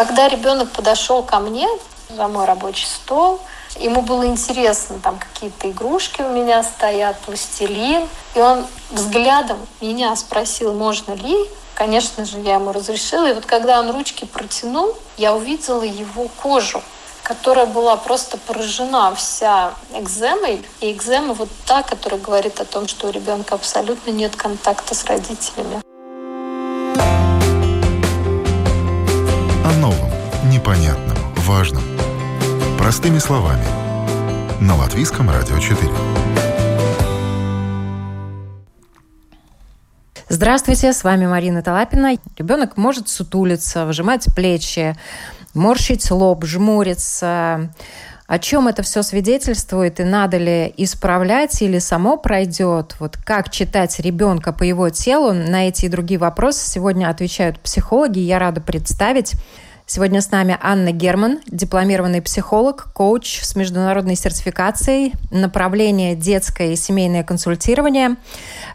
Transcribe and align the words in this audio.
когда 0.00 0.28
ребенок 0.28 0.70
подошел 0.70 1.22
ко 1.22 1.40
мне 1.40 1.68
за 2.08 2.26
мой 2.26 2.46
рабочий 2.46 2.86
стол, 2.86 3.38
Ему 3.78 4.02
было 4.02 4.26
интересно, 4.26 4.98
там 4.98 5.16
какие-то 5.16 5.70
игрушки 5.70 6.22
у 6.22 6.28
меня 6.30 6.64
стоят, 6.64 7.16
пластилин. 7.20 8.08
И 8.34 8.40
он 8.40 8.66
взглядом 8.90 9.58
меня 9.80 10.16
спросил, 10.16 10.72
можно 10.72 11.12
ли. 11.12 11.36
Конечно 11.74 12.24
же, 12.24 12.40
я 12.40 12.54
ему 12.54 12.72
разрешила. 12.72 13.30
И 13.30 13.32
вот 13.32 13.46
когда 13.46 13.78
он 13.78 13.90
ручки 13.92 14.24
протянул, 14.24 14.96
я 15.18 15.34
увидела 15.34 15.82
его 15.82 16.28
кожу 16.42 16.82
которая 17.22 17.66
была 17.66 17.96
просто 17.96 18.38
поражена 18.38 19.14
вся 19.14 19.74
экземой. 19.94 20.64
И 20.80 20.90
экзема 20.90 21.34
вот 21.34 21.48
та, 21.64 21.84
которая 21.84 22.18
говорит 22.18 22.58
о 22.58 22.64
том, 22.64 22.88
что 22.88 23.06
у 23.06 23.10
ребенка 23.12 23.54
абсолютно 23.54 24.10
нет 24.10 24.34
контакта 24.34 24.96
с 24.96 25.04
родителями. 25.04 25.80
Простыми 32.90 33.20
словами. 33.20 33.62
На 34.60 34.74
Латвийском 34.74 35.30
радио 35.30 35.56
4. 35.60 35.78
Здравствуйте, 40.28 40.92
с 40.92 41.04
вами 41.04 41.26
Марина 41.26 41.62
Талапина. 41.62 42.18
Ребенок 42.36 42.76
может 42.76 43.08
сутулиться, 43.08 43.86
выжимать 43.86 44.26
плечи, 44.34 44.96
морщить 45.54 46.10
лоб, 46.10 46.44
жмуриться. 46.44 47.72
О 48.26 48.38
чем 48.40 48.66
это 48.66 48.82
все 48.82 49.04
свидетельствует 49.04 50.00
и 50.00 50.02
надо 50.02 50.38
ли 50.38 50.74
исправлять 50.76 51.62
или 51.62 51.78
само 51.78 52.16
пройдет? 52.16 52.96
Вот 52.98 53.16
как 53.16 53.50
читать 53.50 54.00
ребенка 54.00 54.52
по 54.52 54.64
его 54.64 54.90
телу? 54.90 55.32
На 55.32 55.68
эти 55.68 55.84
и 55.84 55.88
другие 55.88 56.18
вопросы 56.18 56.68
сегодня 56.68 57.08
отвечают 57.08 57.60
психологи. 57.60 58.18
Я 58.18 58.40
рада 58.40 58.60
представить 58.60 59.36
Сегодня 59.92 60.20
с 60.20 60.30
нами 60.30 60.56
Анна 60.62 60.92
Герман, 60.92 61.40
дипломированный 61.48 62.22
психолог, 62.22 62.92
коуч 62.94 63.40
с 63.42 63.56
международной 63.56 64.14
сертификацией, 64.14 65.14
направление 65.32 66.14
детское 66.14 66.74
и 66.74 66.76
семейное 66.76 67.24
консультирование. 67.24 68.14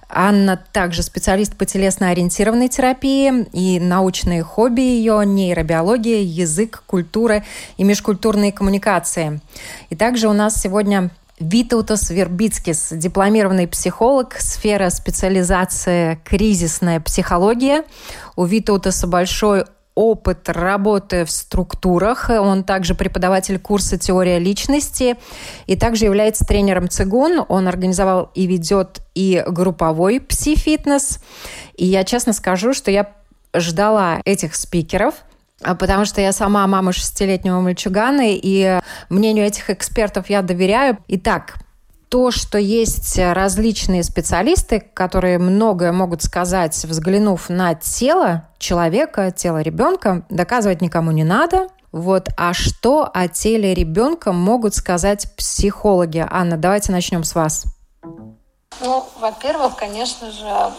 Анна 0.09 0.61
также 0.73 1.03
специалист 1.03 1.55
по 1.55 1.65
телесно-ориентированной 1.65 2.67
терапии 2.67 3.45
и 3.53 3.79
научные 3.79 4.43
хобби 4.43 4.81
ее– 4.81 5.21
нейробиология, 5.25 6.21
язык, 6.21 6.83
культура 6.85 7.45
и 7.77 7.85
межкультурные 7.85 8.51
коммуникации. 8.51 9.39
И 9.89 9.95
также 9.95 10.27
у 10.27 10.33
нас 10.33 10.61
сегодня 10.61 11.11
Витаутас 11.39 12.09
Вербицкис, 12.09 12.89
дипломированный 12.91 13.67
психолог, 13.67 14.35
сфера 14.39 14.89
специализации 14.89 16.19
кризисная 16.25 16.99
психология. 16.99 17.83
У 18.35 18.43
Витаутаса 18.45 19.07
большой 19.07 19.65
опыт 19.95 20.49
работы 20.49 21.25
в 21.25 21.31
структурах. 21.31 22.29
Он 22.29 22.63
также 22.63 22.93
преподаватель 22.93 23.57
курса 23.57 23.97
«Теория 23.97 24.37
личности» 24.37 25.15
и 25.65 25.75
также 25.75 26.05
является 26.05 26.45
тренером 26.45 26.89
цигун. 26.89 27.43
Он 27.47 27.67
организовал 27.67 28.29
и 28.35 28.45
ведет 28.45 28.99
и 29.15 29.43
групповой 29.47 30.19
пси-фитнес. 30.19 31.19
И 31.75 31.85
я 31.85 32.03
честно 32.03 32.33
скажу, 32.33 32.73
что 32.73 32.91
я 32.91 33.09
ждала 33.55 34.21
этих 34.25 34.55
спикеров, 34.55 35.15
а 35.61 35.75
потому 35.75 36.05
что 36.05 36.19
я 36.19 36.33
сама 36.33 36.67
мама 36.67 36.91
шестилетнего 36.91 37.61
мальчугана, 37.61 38.23
и 38.25 38.79
мнению 39.09 39.45
этих 39.45 39.69
экспертов 39.69 40.29
я 40.29 40.41
доверяю. 40.41 40.97
Итак, 41.07 41.55
то, 42.15 42.31
что 42.31 42.57
есть 42.57 43.19
различные 43.19 44.01
специалисты, 44.01 44.79
которые 44.79 45.37
многое 45.37 45.91
могут 45.91 46.23
сказать, 46.23 46.73
взглянув 46.85 47.49
на 47.49 47.75
тело 47.75 48.47
человека, 48.57 49.31
тело 49.31 49.61
ребенка, 49.61 50.25
доказывать 50.29 50.79
никому 50.79 51.11
не 51.11 51.25
надо. 51.25 51.67
Вот. 51.91 52.29
А 52.37 52.53
что 52.53 53.11
о 53.13 53.27
теле 53.27 53.73
ребенка 53.73 54.31
могут 54.31 54.75
сказать 54.75 55.27
психологи? 55.35 56.25
Анна, 56.31 56.55
давайте 56.55 56.93
начнем 56.93 57.25
с 57.25 57.35
вас. 57.35 57.65
Ну, 58.79 59.05
во-первых, 59.19 59.75
конечно 59.75 60.31
же, 60.31 60.71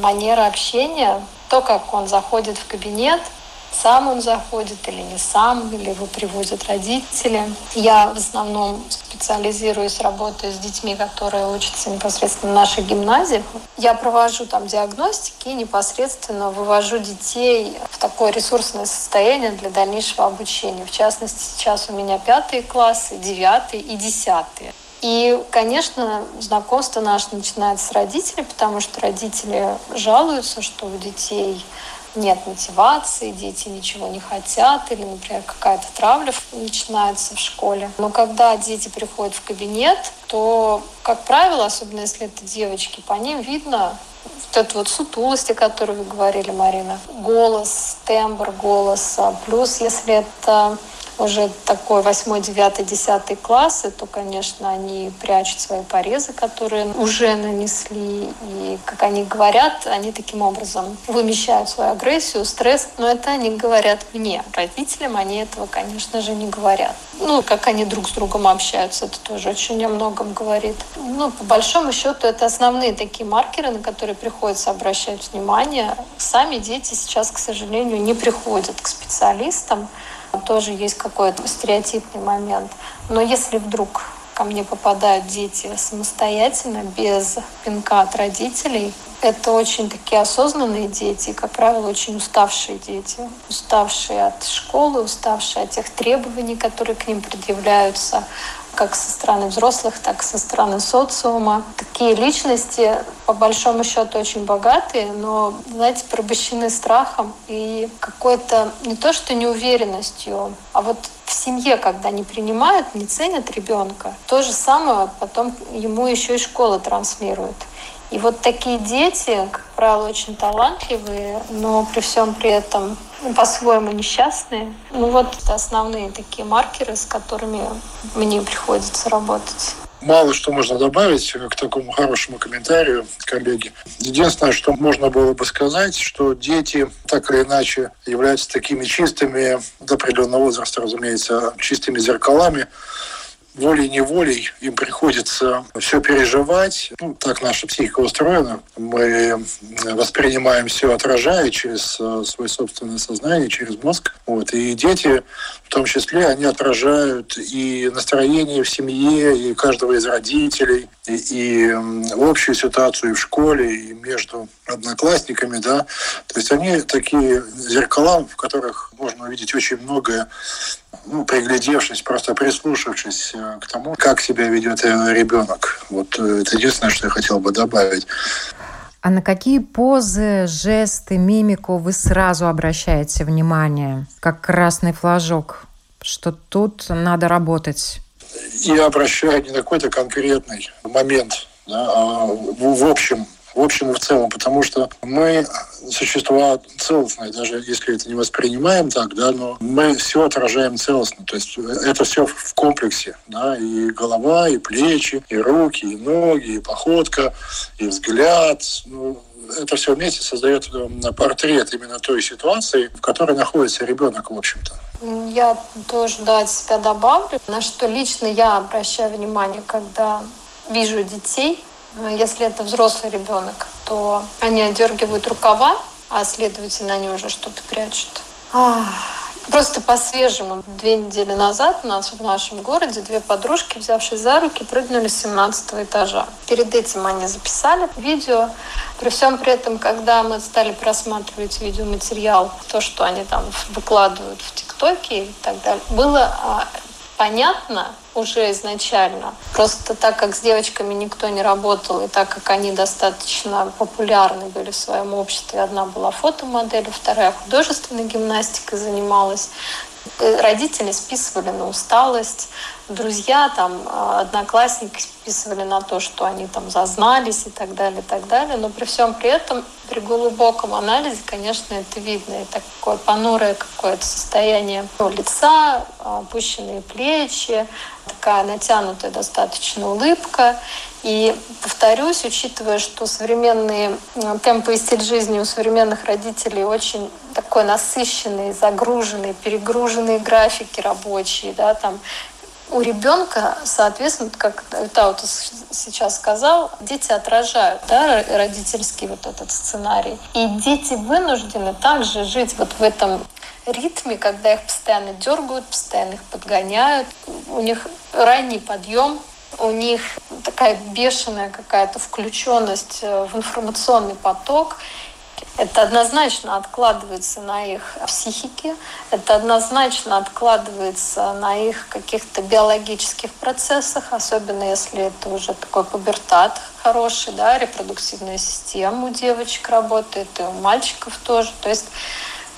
манера 0.00 0.46
общения, 0.46 1.20
то, 1.50 1.60
как 1.60 1.92
он 1.92 2.08
заходит 2.08 2.56
в 2.56 2.66
кабинет– 2.66 3.20
сам 3.72 4.08
он 4.08 4.20
заходит 4.20 4.76
или 4.88 5.02
не 5.02 5.18
сам, 5.18 5.72
или 5.74 5.90
его 5.90 6.06
привозят 6.06 6.64
родители. 6.68 7.42
Я 7.74 8.12
в 8.12 8.16
основном 8.16 8.84
специализируюсь, 8.88 10.00
работаю 10.00 10.52
с 10.52 10.58
детьми, 10.58 10.96
которые 10.96 11.46
учатся 11.48 11.90
непосредственно 11.90 12.52
в 12.52 12.54
нашей 12.54 12.84
гимназии. 12.84 13.42
Я 13.76 13.94
провожу 13.94 14.46
там 14.46 14.66
диагностики 14.66 15.48
и 15.48 15.54
непосредственно 15.54 16.50
вывожу 16.50 16.98
детей 16.98 17.76
в 17.90 17.98
такое 17.98 18.30
ресурсное 18.32 18.86
состояние 18.86 19.52
для 19.52 19.70
дальнейшего 19.70 20.26
обучения. 20.26 20.84
В 20.84 20.90
частности, 20.90 21.42
сейчас 21.42 21.86
у 21.88 21.92
меня 21.92 22.18
пятые 22.18 22.62
классы, 22.62 23.16
девятые 23.18 23.82
и 23.82 23.96
десятые. 23.96 24.72
И, 25.00 25.40
конечно, 25.50 26.24
знакомство 26.40 27.00
наше 27.00 27.28
начинается 27.32 27.86
с 27.86 27.92
родителей, 27.92 28.42
потому 28.42 28.80
что 28.80 29.00
родители 29.00 29.76
жалуются, 29.94 30.60
что 30.60 30.86
у 30.86 30.96
детей 30.96 31.64
нет 32.14 32.38
мотивации, 32.46 33.30
дети 33.30 33.68
ничего 33.68 34.08
не 34.08 34.20
хотят, 34.20 34.90
или, 34.90 35.04
например, 35.04 35.42
какая-то 35.42 35.86
травля 35.94 36.32
начинается 36.52 37.34
в 37.34 37.38
школе. 37.38 37.90
Но 37.98 38.10
когда 38.10 38.56
дети 38.56 38.88
приходят 38.88 39.34
в 39.34 39.42
кабинет, 39.44 39.98
то, 40.26 40.82
как 41.02 41.24
правило, 41.24 41.66
особенно 41.66 42.00
если 42.00 42.26
это 42.26 42.44
девочки, 42.44 43.00
по 43.00 43.14
ним 43.14 43.40
видно 43.40 43.96
вот 44.24 44.56
эту 44.56 44.78
вот 44.78 44.88
сутулость, 44.88 45.50
о 45.50 45.54
которой 45.54 45.96
вы 45.96 46.04
говорили, 46.04 46.50
Марина. 46.50 46.98
Голос, 47.20 47.98
тембр 48.04 48.52
голоса. 48.52 49.36
Плюс, 49.46 49.80
если 49.80 50.14
это 50.14 50.76
уже 51.18 51.50
такой 51.64 52.02
восьмой, 52.02 52.40
девятый, 52.40 52.84
десятый 52.84 53.36
классы, 53.36 53.90
то, 53.90 54.06
конечно, 54.06 54.70
они 54.70 55.12
прячут 55.20 55.60
свои 55.60 55.82
порезы, 55.82 56.32
которые 56.32 56.86
уже 56.94 57.34
нанесли. 57.36 58.28
И, 58.42 58.78
как 58.84 59.02
они 59.02 59.24
говорят, 59.24 59.86
они 59.86 60.12
таким 60.12 60.42
образом 60.42 60.96
вымещают 61.06 61.68
свою 61.68 61.92
агрессию, 61.92 62.44
стресс. 62.44 62.88
Но 62.98 63.08
это 63.08 63.30
они 63.30 63.50
говорят 63.50 64.06
мне. 64.12 64.42
Родителям 64.52 65.16
они 65.16 65.38
этого, 65.38 65.66
конечно 65.66 66.20
же, 66.20 66.32
не 66.32 66.48
говорят. 66.48 66.94
Ну, 67.20 67.42
как 67.42 67.66
они 67.66 67.84
друг 67.84 68.08
с 68.08 68.12
другом 68.12 68.46
общаются, 68.46 69.06
это 69.06 69.18
тоже 69.20 69.50
очень 69.50 69.84
о 69.84 69.88
многом 69.88 70.32
говорит. 70.32 70.76
Ну, 70.96 71.30
по 71.30 71.44
большому 71.44 71.92
счету, 71.92 72.26
это 72.26 72.46
основные 72.46 72.92
такие 72.92 73.28
маркеры, 73.28 73.70
на 73.70 73.80
которые 73.80 74.14
приходится 74.14 74.70
обращать 74.70 75.32
внимание. 75.32 75.96
Сами 76.16 76.58
дети 76.58 76.94
сейчас, 76.94 77.30
к 77.30 77.38
сожалению, 77.38 78.00
не 78.00 78.14
приходят 78.14 78.80
к 78.80 78.86
специалистам 78.86 79.88
тоже 80.46 80.72
есть 80.72 80.96
какой-то 80.96 81.46
стереотипный 81.46 82.22
момент. 82.22 82.70
Но 83.08 83.20
если 83.20 83.58
вдруг 83.58 84.02
ко 84.34 84.44
мне 84.44 84.62
попадают 84.62 85.26
дети 85.26 85.68
самостоятельно, 85.76 86.84
без 86.96 87.38
пинка 87.64 88.02
от 88.02 88.14
родителей, 88.14 88.94
это 89.20 89.50
очень 89.50 89.90
такие 89.90 90.20
осознанные 90.20 90.86
дети, 90.86 91.32
как 91.32 91.50
правило, 91.50 91.88
очень 91.88 92.16
уставшие 92.16 92.78
дети. 92.78 93.18
Уставшие 93.48 94.26
от 94.26 94.44
школы, 94.44 95.02
уставшие 95.02 95.64
от 95.64 95.70
тех 95.70 95.90
требований, 95.90 96.54
которые 96.54 96.94
к 96.94 97.08
ним 97.08 97.20
предъявляются, 97.20 98.22
как 98.78 98.94
со 98.94 99.10
стороны 99.10 99.48
взрослых, 99.48 99.98
так 99.98 100.22
и 100.22 100.24
со 100.24 100.38
стороны 100.38 100.78
социума. 100.78 101.64
Такие 101.76 102.14
личности, 102.14 102.94
по 103.26 103.32
большому 103.32 103.82
счету, 103.82 104.20
очень 104.20 104.44
богатые, 104.44 105.10
но, 105.10 105.52
знаете, 105.68 106.04
порабощены 106.08 106.70
страхом 106.70 107.34
и 107.48 107.90
какой-то 107.98 108.70
не 108.84 108.94
то 108.94 109.12
что 109.12 109.34
неуверенностью, 109.34 110.54
а 110.72 110.82
вот 110.82 110.96
в 111.24 111.32
семье, 111.32 111.76
когда 111.76 112.12
не 112.12 112.22
принимают, 112.22 112.94
не 112.94 113.06
ценят 113.06 113.50
ребенка, 113.50 114.14
то 114.28 114.42
же 114.42 114.52
самое 114.52 115.10
потом 115.18 115.56
ему 115.72 116.06
еще 116.06 116.36
и 116.36 116.38
школа 116.38 116.78
транслирует. 116.78 117.56
И 118.12 118.18
вот 118.18 118.40
такие 118.40 118.78
дети, 118.78 119.48
как 119.50 119.64
правило, 119.74 120.08
очень 120.08 120.36
талантливые, 120.36 121.42
но 121.50 121.84
при 121.92 121.98
всем 121.98 122.32
при 122.32 122.50
этом 122.50 122.96
по-своему 123.34 123.92
несчастные. 123.92 124.72
Ну 124.90 125.10
вот 125.10 125.34
это 125.42 125.54
основные 125.54 126.10
такие 126.10 126.44
маркеры, 126.44 126.96
с 126.96 127.04
которыми 127.04 127.60
мне 128.14 128.40
приходится 128.40 129.08
работать. 129.08 129.74
Мало 130.00 130.32
что 130.32 130.52
можно 130.52 130.78
добавить 130.78 131.32
к 131.32 131.56
такому 131.56 131.90
хорошему 131.90 132.38
комментарию, 132.38 133.04
коллеги. 133.24 133.72
Единственное, 133.98 134.52
что 134.52 134.72
можно 134.72 135.10
было 135.10 135.34
бы 135.34 135.44
сказать, 135.44 135.96
что 135.96 136.34
дети 136.34 136.88
так 137.06 137.30
или 137.32 137.42
иначе 137.42 137.90
являются 138.06 138.48
такими 138.48 138.84
чистыми, 138.84 139.60
до 139.80 139.94
определенного 139.94 140.44
возраста, 140.44 140.82
разумеется, 140.82 141.52
чистыми 141.58 141.98
зеркалами 141.98 142.68
волей-неволей 143.58 144.50
им 144.60 144.74
приходится 144.74 145.64
все 145.78 146.00
переживать. 146.00 146.92
Ну, 147.00 147.14
так 147.14 147.42
наша 147.42 147.66
психика 147.66 148.00
устроена. 148.00 148.60
Мы 148.76 149.42
воспринимаем 149.84 150.68
все, 150.68 150.92
отражая 150.92 151.50
через 151.50 151.98
э, 152.00 152.22
свое 152.24 152.48
собственное 152.48 152.98
сознание, 152.98 153.48
через 153.48 153.82
мозг. 153.82 154.14
Вот. 154.26 154.52
И 154.54 154.74
дети, 154.74 155.22
в 155.64 155.68
том 155.68 155.84
числе, 155.84 156.26
они 156.26 156.44
отражают 156.44 157.36
и 157.36 157.90
настроение 157.92 158.62
в 158.62 158.70
семье, 158.70 159.36
и 159.36 159.54
каждого 159.54 159.92
из 159.92 160.06
родителей, 160.06 160.88
и, 161.06 161.16
и 161.16 161.70
общую 162.12 162.54
ситуацию 162.54 163.10
и 163.10 163.14
в 163.14 163.20
школе, 163.20 163.74
и 163.74 163.92
между 163.94 164.48
одноклассниками, 164.66 165.58
да. 165.58 165.86
То 166.26 166.38
есть 166.38 166.52
они 166.52 166.80
такие 166.82 167.42
зеркала, 167.56 168.26
в 168.26 168.36
которых 168.36 168.87
можно 168.98 169.24
увидеть 169.26 169.54
очень 169.54 169.78
многое 169.78 170.28
ну, 171.06 171.24
приглядевшись, 171.24 172.02
просто 172.02 172.34
прислушавшись 172.34 173.32
э, 173.34 173.58
к 173.60 173.66
тому, 173.66 173.94
как 173.96 174.20
себя 174.20 174.48
ведет 174.48 174.84
э, 174.84 175.14
ребенок. 175.14 175.84
Вот 175.90 176.18
э, 176.18 176.42
это 176.42 176.56
единственное, 176.56 176.90
что 176.90 177.06
я 177.06 177.10
хотел 177.10 177.40
бы 177.40 177.52
добавить. 177.52 178.06
А 179.00 179.10
на 179.10 179.22
какие 179.22 179.58
позы, 179.60 180.46
жесты, 180.46 181.18
мимику 181.18 181.78
вы 181.78 181.92
сразу 181.92 182.46
обращаете 182.48 183.24
внимание, 183.24 184.06
как 184.20 184.40
красный 184.40 184.92
флажок, 184.92 185.62
что 186.02 186.32
тут 186.32 186.86
надо 186.88 187.28
работать? 187.28 188.00
Я 188.60 188.86
обращаю 188.86 189.42
не 189.42 189.50
на 189.50 189.58
какой-то 189.58 189.88
конкретный 189.88 190.70
момент, 190.84 191.46
да, 191.66 191.90
а 191.94 192.26
в, 192.26 192.78
в 192.78 192.84
общем 192.84 193.26
в 193.58 193.60
общем 193.60 193.90
и 193.90 193.94
в 193.94 193.98
целом, 193.98 194.30
потому 194.30 194.62
что 194.62 194.88
мы 195.02 195.44
существа 195.90 196.60
целостные, 196.78 197.32
даже 197.32 197.56
если 197.66 197.96
это 197.96 198.08
не 198.08 198.14
воспринимаем 198.14 198.88
так, 198.88 199.16
да, 199.16 199.32
но 199.32 199.56
мы 199.58 199.96
все 199.96 200.22
отражаем 200.22 200.76
целостно, 200.76 201.24
то 201.24 201.34
есть 201.34 201.58
это 201.58 202.04
все 202.04 202.24
в 202.24 202.54
комплексе, 202.54 203.16
да, 203.26 203.56
и 203.56 203.90
голова, 203.90 204.48
и 204.48 204.58
плечи, 204.58 205.24
и 205.28 205.36
руки, 205.36 205.86
и 205.86 205.96
ноги, 205.96 206.52
и 206.52 206.60
походка, 206.60 207.34
и 207.78 207.88
взгляд, 207.88 208.62
ну, 208.86 209.20
это 209.60 209.74
все 209.74 209.94
вместе 209.96 210.22
создает 210.22 210.68
э, 210.72 211.12
портрет 211.12 211.74
именно 211.74 211.98
той 211.98 212.22
ситуации, 212.22 212.92
в 212.94 213.00
которой 213.00 213.36
находится 213.36 213.84
ребенок, 213.84 214.30
в 214.30 214.38
общем-то. 214.38 214.72
Я 215.30 215.58
тоже, 215.88 216.18
да, 216.20 216.40
от 216.40 216.50
себя 216.50 216.78
добавлю, 216.78 217.40
на 217.48 217.60
что 217.60 217.88
лично 217.88 218.26
я 218.26 218.58
обращаю 218.58 219.16
внимание, 219.16 219.62
когда 219.66 220.22
вижу 220.70 221.02
детей, 221.02 221.64
если 222.10 222.46
это 222.46 222.62
взрослый 222.62 223.10
ребенок, 223.10 223.66
то 223.84 224.22
они 224.40 224.62
отдергивают 224.62 225.26
рукава, 225.26 225.76
а 226.10 226.24
следовательно 226.24 226.94
они 226.94 227.08
уже 227.08 227.28
что-то 227.28 227.62
прячут. 227.68 228.22
Просто 229.50 229.80
по-свежему. 229.80 230.62
Две 230.66 230.96
недели 230.96 231.32
назад 231.32 231.80
у 231.82 231.86
нас 231.86 232.12
в 232.12 232.22
нашем 232.22 232.60
городе 232.60 233.00
две 233.00 233.20
подружки, 233.20 233.78
взявшись 233.78 234.20
за 234.20 234.40
руки, 234.40 234.62
прыгнули 234.62 235.08
с 235.08 235.22
17 235.22 235.84
этажа. 235.84 236.26
Перед 236.46 236.74
этим 236.74 237.06
они 237.06 237.26
записали 237.26 237.88
видео. 237.96 238.50
При 239.00 239.08
всем 239.08 239.38
при 239.38 239.52
этом, 239.52 239.78
когда 239.78 240.22
мы 240.22 240.40
стали 240.40 240.72
просматривать 240.72 241.60
видеоматериал, 241.60 242.52
то, 242.70 242.82
что 242.82 243.04
они 243.04 243.24
там 243.24 243.42
выкладывают 243.70 244.42
в 244.42 244.54
ТикТоке 244.54 245.24
и 245.24 245.34
так 245.42 245.62
далее, 245.62 245.82
было 245.90 246.36
а, 246.42 246.68
понятно 247.18 247.94
уже 248.14 248.50
изначально. 248.52 249.34
Просто 249.52 249.94
так 249.94 250.16
как 250.16 250.34
с 250.34 250.40
девочками 250.40 250.94
никто 250.94 251.28
не 251.28 251.42
работал, 251.42 252.00
и 252.00 252.08
так 252.08 252.30
как 252.30 252.48
они 252.48 252.72
достаточно 252.72 253.70
популярны 253.76 254.46
были 254.46 254.70
в 254.70 254.76
своем 254.76 255.12
обществе, 255.12 255.60
одна 255.60 255.84
была 255.84 256.10
фотомоделью, 256.10 256.92
вторая 256.92 257.32
художественной 257.32 258.04
гимнастикой 258.04 258.78
занималась, 258.78 259.50
Э, 260.18 260.40
родители 260.40 260.92
списывали 260.92 261.50
на 261.50 261.68
усталость, 261.68 262.48
друзья, 262.88 263.50
там, 263.54 263.80
а, 263.86 264.20
одноклассники 264.20 265.00
списывали 265.00 265.64
на 265.64 265.80
то, 265.80 266.00
что 266.00 266.24
они 266.24 266.46
там 266.46 266.70
зазнались 266.70 267.46
и 267.46 267.50
так 267.50 267.74
далее, 267.74 268.00
и 268.00 268.02
так 268.02 268.26
далее. 268.26 268.56
Но 268.56 268.68
при 268.70 268.84
всем 268.84 269.14
при 269.14 269.30
этом, 269.30 269.64
при 269.88 270.00
глубоком 270.00 270.74
анализе, 270.74 271.20
конечно, 271.24 271.74
это 271.74 272.00
видно. 272.00 272.42
И 272.42 272.44
такое 272.46 272.96
понурое 272.96 273.54
какое-то 273.54 274.04
состояние 274.04 274.86
лица, 275.16 275.84
опущенные 275.98 276.82
плечи, 276.82 277.66
такая 278.06 278.44
натянутая 278.44 279.10
достаточно 279.10 279.90
улыбка. 279.90 280.58
И 281.02 281.34
повторюсь, 281.62 282.24
учитывая, 282.24 282.78
что 282.78 283.06
современные 283.06 283.96
темпы 284.42 284.74
и 284.74 284.76
стиль 284.76 285.02
жизни 285.02 285.38
у 285.38 285.44
современных 285.44 286.04
родителей 286.04 286.64
очень 286.64 287.10
такой 287.34 287.64
насыщенный, 287.64 288.52
загруженный, 288.52 289.32
перегруженные 289.32 290.18
графики 290.18 290.80
рабочие, 290.80 291.52
да, 291.52 291.74
там 291.74 292.00
у 292.70 292.80
ребенка, 292.80 293.56
соответственно, 293.64 294.30
как 294.36 294.64
Таут 294.92 295.20
сейчас 295.70 296.16
сказал, 296.16 296.70
дети 296.80 297.12
отражают 297.12 297.80
да, 297.88 298.22
родительский 298.30 299.06
вот 299.06 299.26
этот 299.26 299.50
сценарий. 299.50 300.18
И 300.34 300.46
дети 300.60 300.94
вынуждены 300.94 301.74
также 301.74 302.24
жить 302.24 302.54
вот 302.58 302.72
в 302.78 302.82
этом 302.82 303.26
ритме, 303.66 304.16
когда 304.16 304.54
их 304.54 304.62
постоянно 304.62 305.12
дергают, 305.14 305.64
постоянно 305.66 306.14
их 306.14 306.22
подгоняют. 306.24 307.08
У 307.48 307.60
них 307.60 307.86
ранний 308.12 308.58
подъем, 308.58 309.18
у 309.58 309.70
них 309.70 310.00
такая 310.44 310.76
бешеная 310.92 311.50
какая-то 311.50 311.98
включенность 311.98 313.02
в 313.02 313.30
информационный 313.34 314.14
поток. 314.14 314.78
Это 315.56 315.82
однозначно 315.82 316.56
откладывается 316.56 317.40
на 317.40 317.64
их 317.66 317.96
психике, 318.06 318.76
это 319.10 319.34
однозначно 319.34 320.18
откладывается 320.18 321.32
на 321.34 321.56
их 321.56 321.88
каких-то 321.88 322.42
биологических 322.42 323.32
процессах, 323.34 324.12
особенно 324.12 324.62
если 324.62 325.02
это 325.02 325.28
уже 325.28 325.54
такой 325.54 325.84
пубертат 325.84 326.60
хороший, 326.82 327.32
да, 327.32 327.58
репродуктивная 327.58 328.38
система 328.38 329.08
у 329.08 329.10
девочек 329.10 329.68
работает, 329.68 330.28
и 330.38 330.42
у 330.42 330.52
мальчиков 330.52 331.18
тоже. 331.24 331.50
То 331.60 331.68
есть 331.68 331.86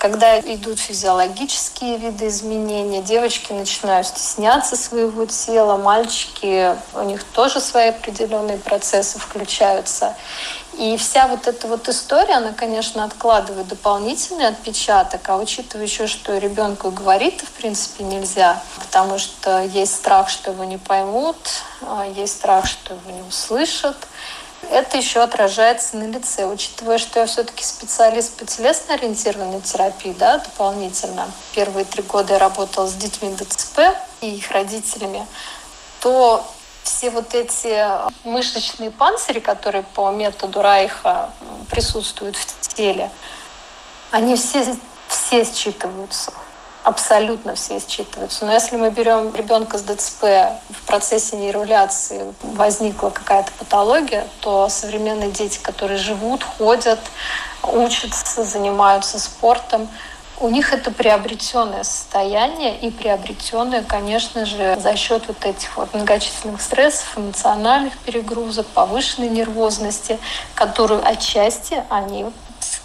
когда 0.00 0.40
идут 0.40 0.78
физиологические 0.80 1.98
виды 1.98 2.28
изменения, 2.28 3.02
девочки 3.02 3.52
начинают 3.52 4.06
стесняться 4.06 4.74
своего 4.74 5.26
тела, 5.26 5.76
мальчики, 5.76 6.74
у 6.94 7.02
них 7.02 7.22
тоже 7.22 7.60
свои 7.60 7.88
определенные 7.88 8.56
процессы 8.56 9.18
включаются. 9.18 10.16
И 10.78 10.96
вся 10.96 11.28
вот 11.28 11.46
эта 11.46 11.68
вот 11.68 11.86
история, 11.90 12.36
она, 12.36 12.52
конечно, 12.54 13.04
откладывает 13.04 13.68
дополнительный 13.68 14.46
отпечаток, 14.46 15.20
а 15.28 15.36
учитывая 15.36 15.84
еще, 15.84 16.06
что 16.06 16.38
ребенку 16.38 16.90
говорить 16.90 17.42
в 17.42 17.50
принципе, 17.50 18.02
нельзя, 18.02 18.62
потому 18.78 19.18
что 19.18 19.62
есть 19.62 19.96
страх, 19.96 20.30
что 20.30 20.52
его 20.52 20.64
не 20.64 20.78
поймут, 20.78 21.36
а 21.82 22.06
есть 22.06 22.36
страх, 22.36 22.66
что 22.66 22.94
его 22.94 23.10
не 23.10 23.28
услышат, 23.28 23.96
это 24.70 24.96
еще 24.96 25.20
отражается 25.20 25.96
на 25.96 26.04
лице. 26.04 26.46
Учитывая, 26.46 26.98
что 26.98 27.20
я 27.20 27.26
все-таки 27.26 27.64
специалист 27.64 28.34
по 28.36 28.44
телесно-ориентированной 28.44 29.60
терапии, 29.60 30.14
да, 30.18 30.38
дополнительно. 30.38 31.30
Первые 31.52 31.84
три 31.84 32.02
года 32.02 32.34
я 32.34 32.38
работала 32.38 32.86
с 32.86 32.94
детьми 32.94 33.34
ДЦП 33.34 33.80
и 34.20 34.36
их 34.36 34.50
родителями, 34.50 35.26
то 36.00 36.44
все 36.82 37.10
вот 37.10 37.34
эти 37.34 37.86
мышечные 38.24 38.90
панцири, 38.90 39.40
которые 39.40 39.82
по 39.82 40.10
методу 40.10 40.62
Райха 40.62 41.30
присутствуют 41.70 42.36
в 42.36 42.74
теле, 42.74 43.10
они 44.10 44.36
все, 44.36 44.76
все 45.08 45.44
считываются 45.44 46.32
абсолютно 46.84 47.54
все 47.54 47.78
считываются. 47.78 48.44
Но 48.44 48.52
если 48.52 48.76
мы 48.76 48.90
берем 48.90 49.34
ребенка 49.34 49.78
с 49.78 49.82
ДЦП, 49.82 50.22
в 50.70 50.86
процессе 50.86 51.36
нейроляции 51.36 52.34
возникла 52.42 53.10
какая-то 53.10 53.50
патология, 53.58 54.26
то 54.40 54.68
современные 54.68 55.30
дети, 55.30 55.58
которые 55.60 55.98
живут, 55.98 56.42
ходят, 56.42 57.00
учатся, 57.62 58.44
занимаются 58.44 59.18
спортом, 59.18 59.88
у 60.40 60.48
них 60.48 60.72
это 60.72 60.90
приобретенное 60.90 61.84
состояние 61.84 62.78
и 62.78 62.90
приобретенное, 62.90 63.82
конечно 63.82 64.46
же, 64.46 64.78
за 64.80 64.96
счет 64.96 65.24
вот 65.28 65.44
этих 65.44 65.76
вот 65.76 65.92
многочисленных 65.92 66.62
стрессов, 66.62 67.18
эмоциональных 67.18 67.96
перегрузок, 67.98 68.66
повышенной 68.68 69.28
нервозности, 69.28 70.18
которую 70.54 71.06
отчасти 71.06 71.84
они 71.90 72.24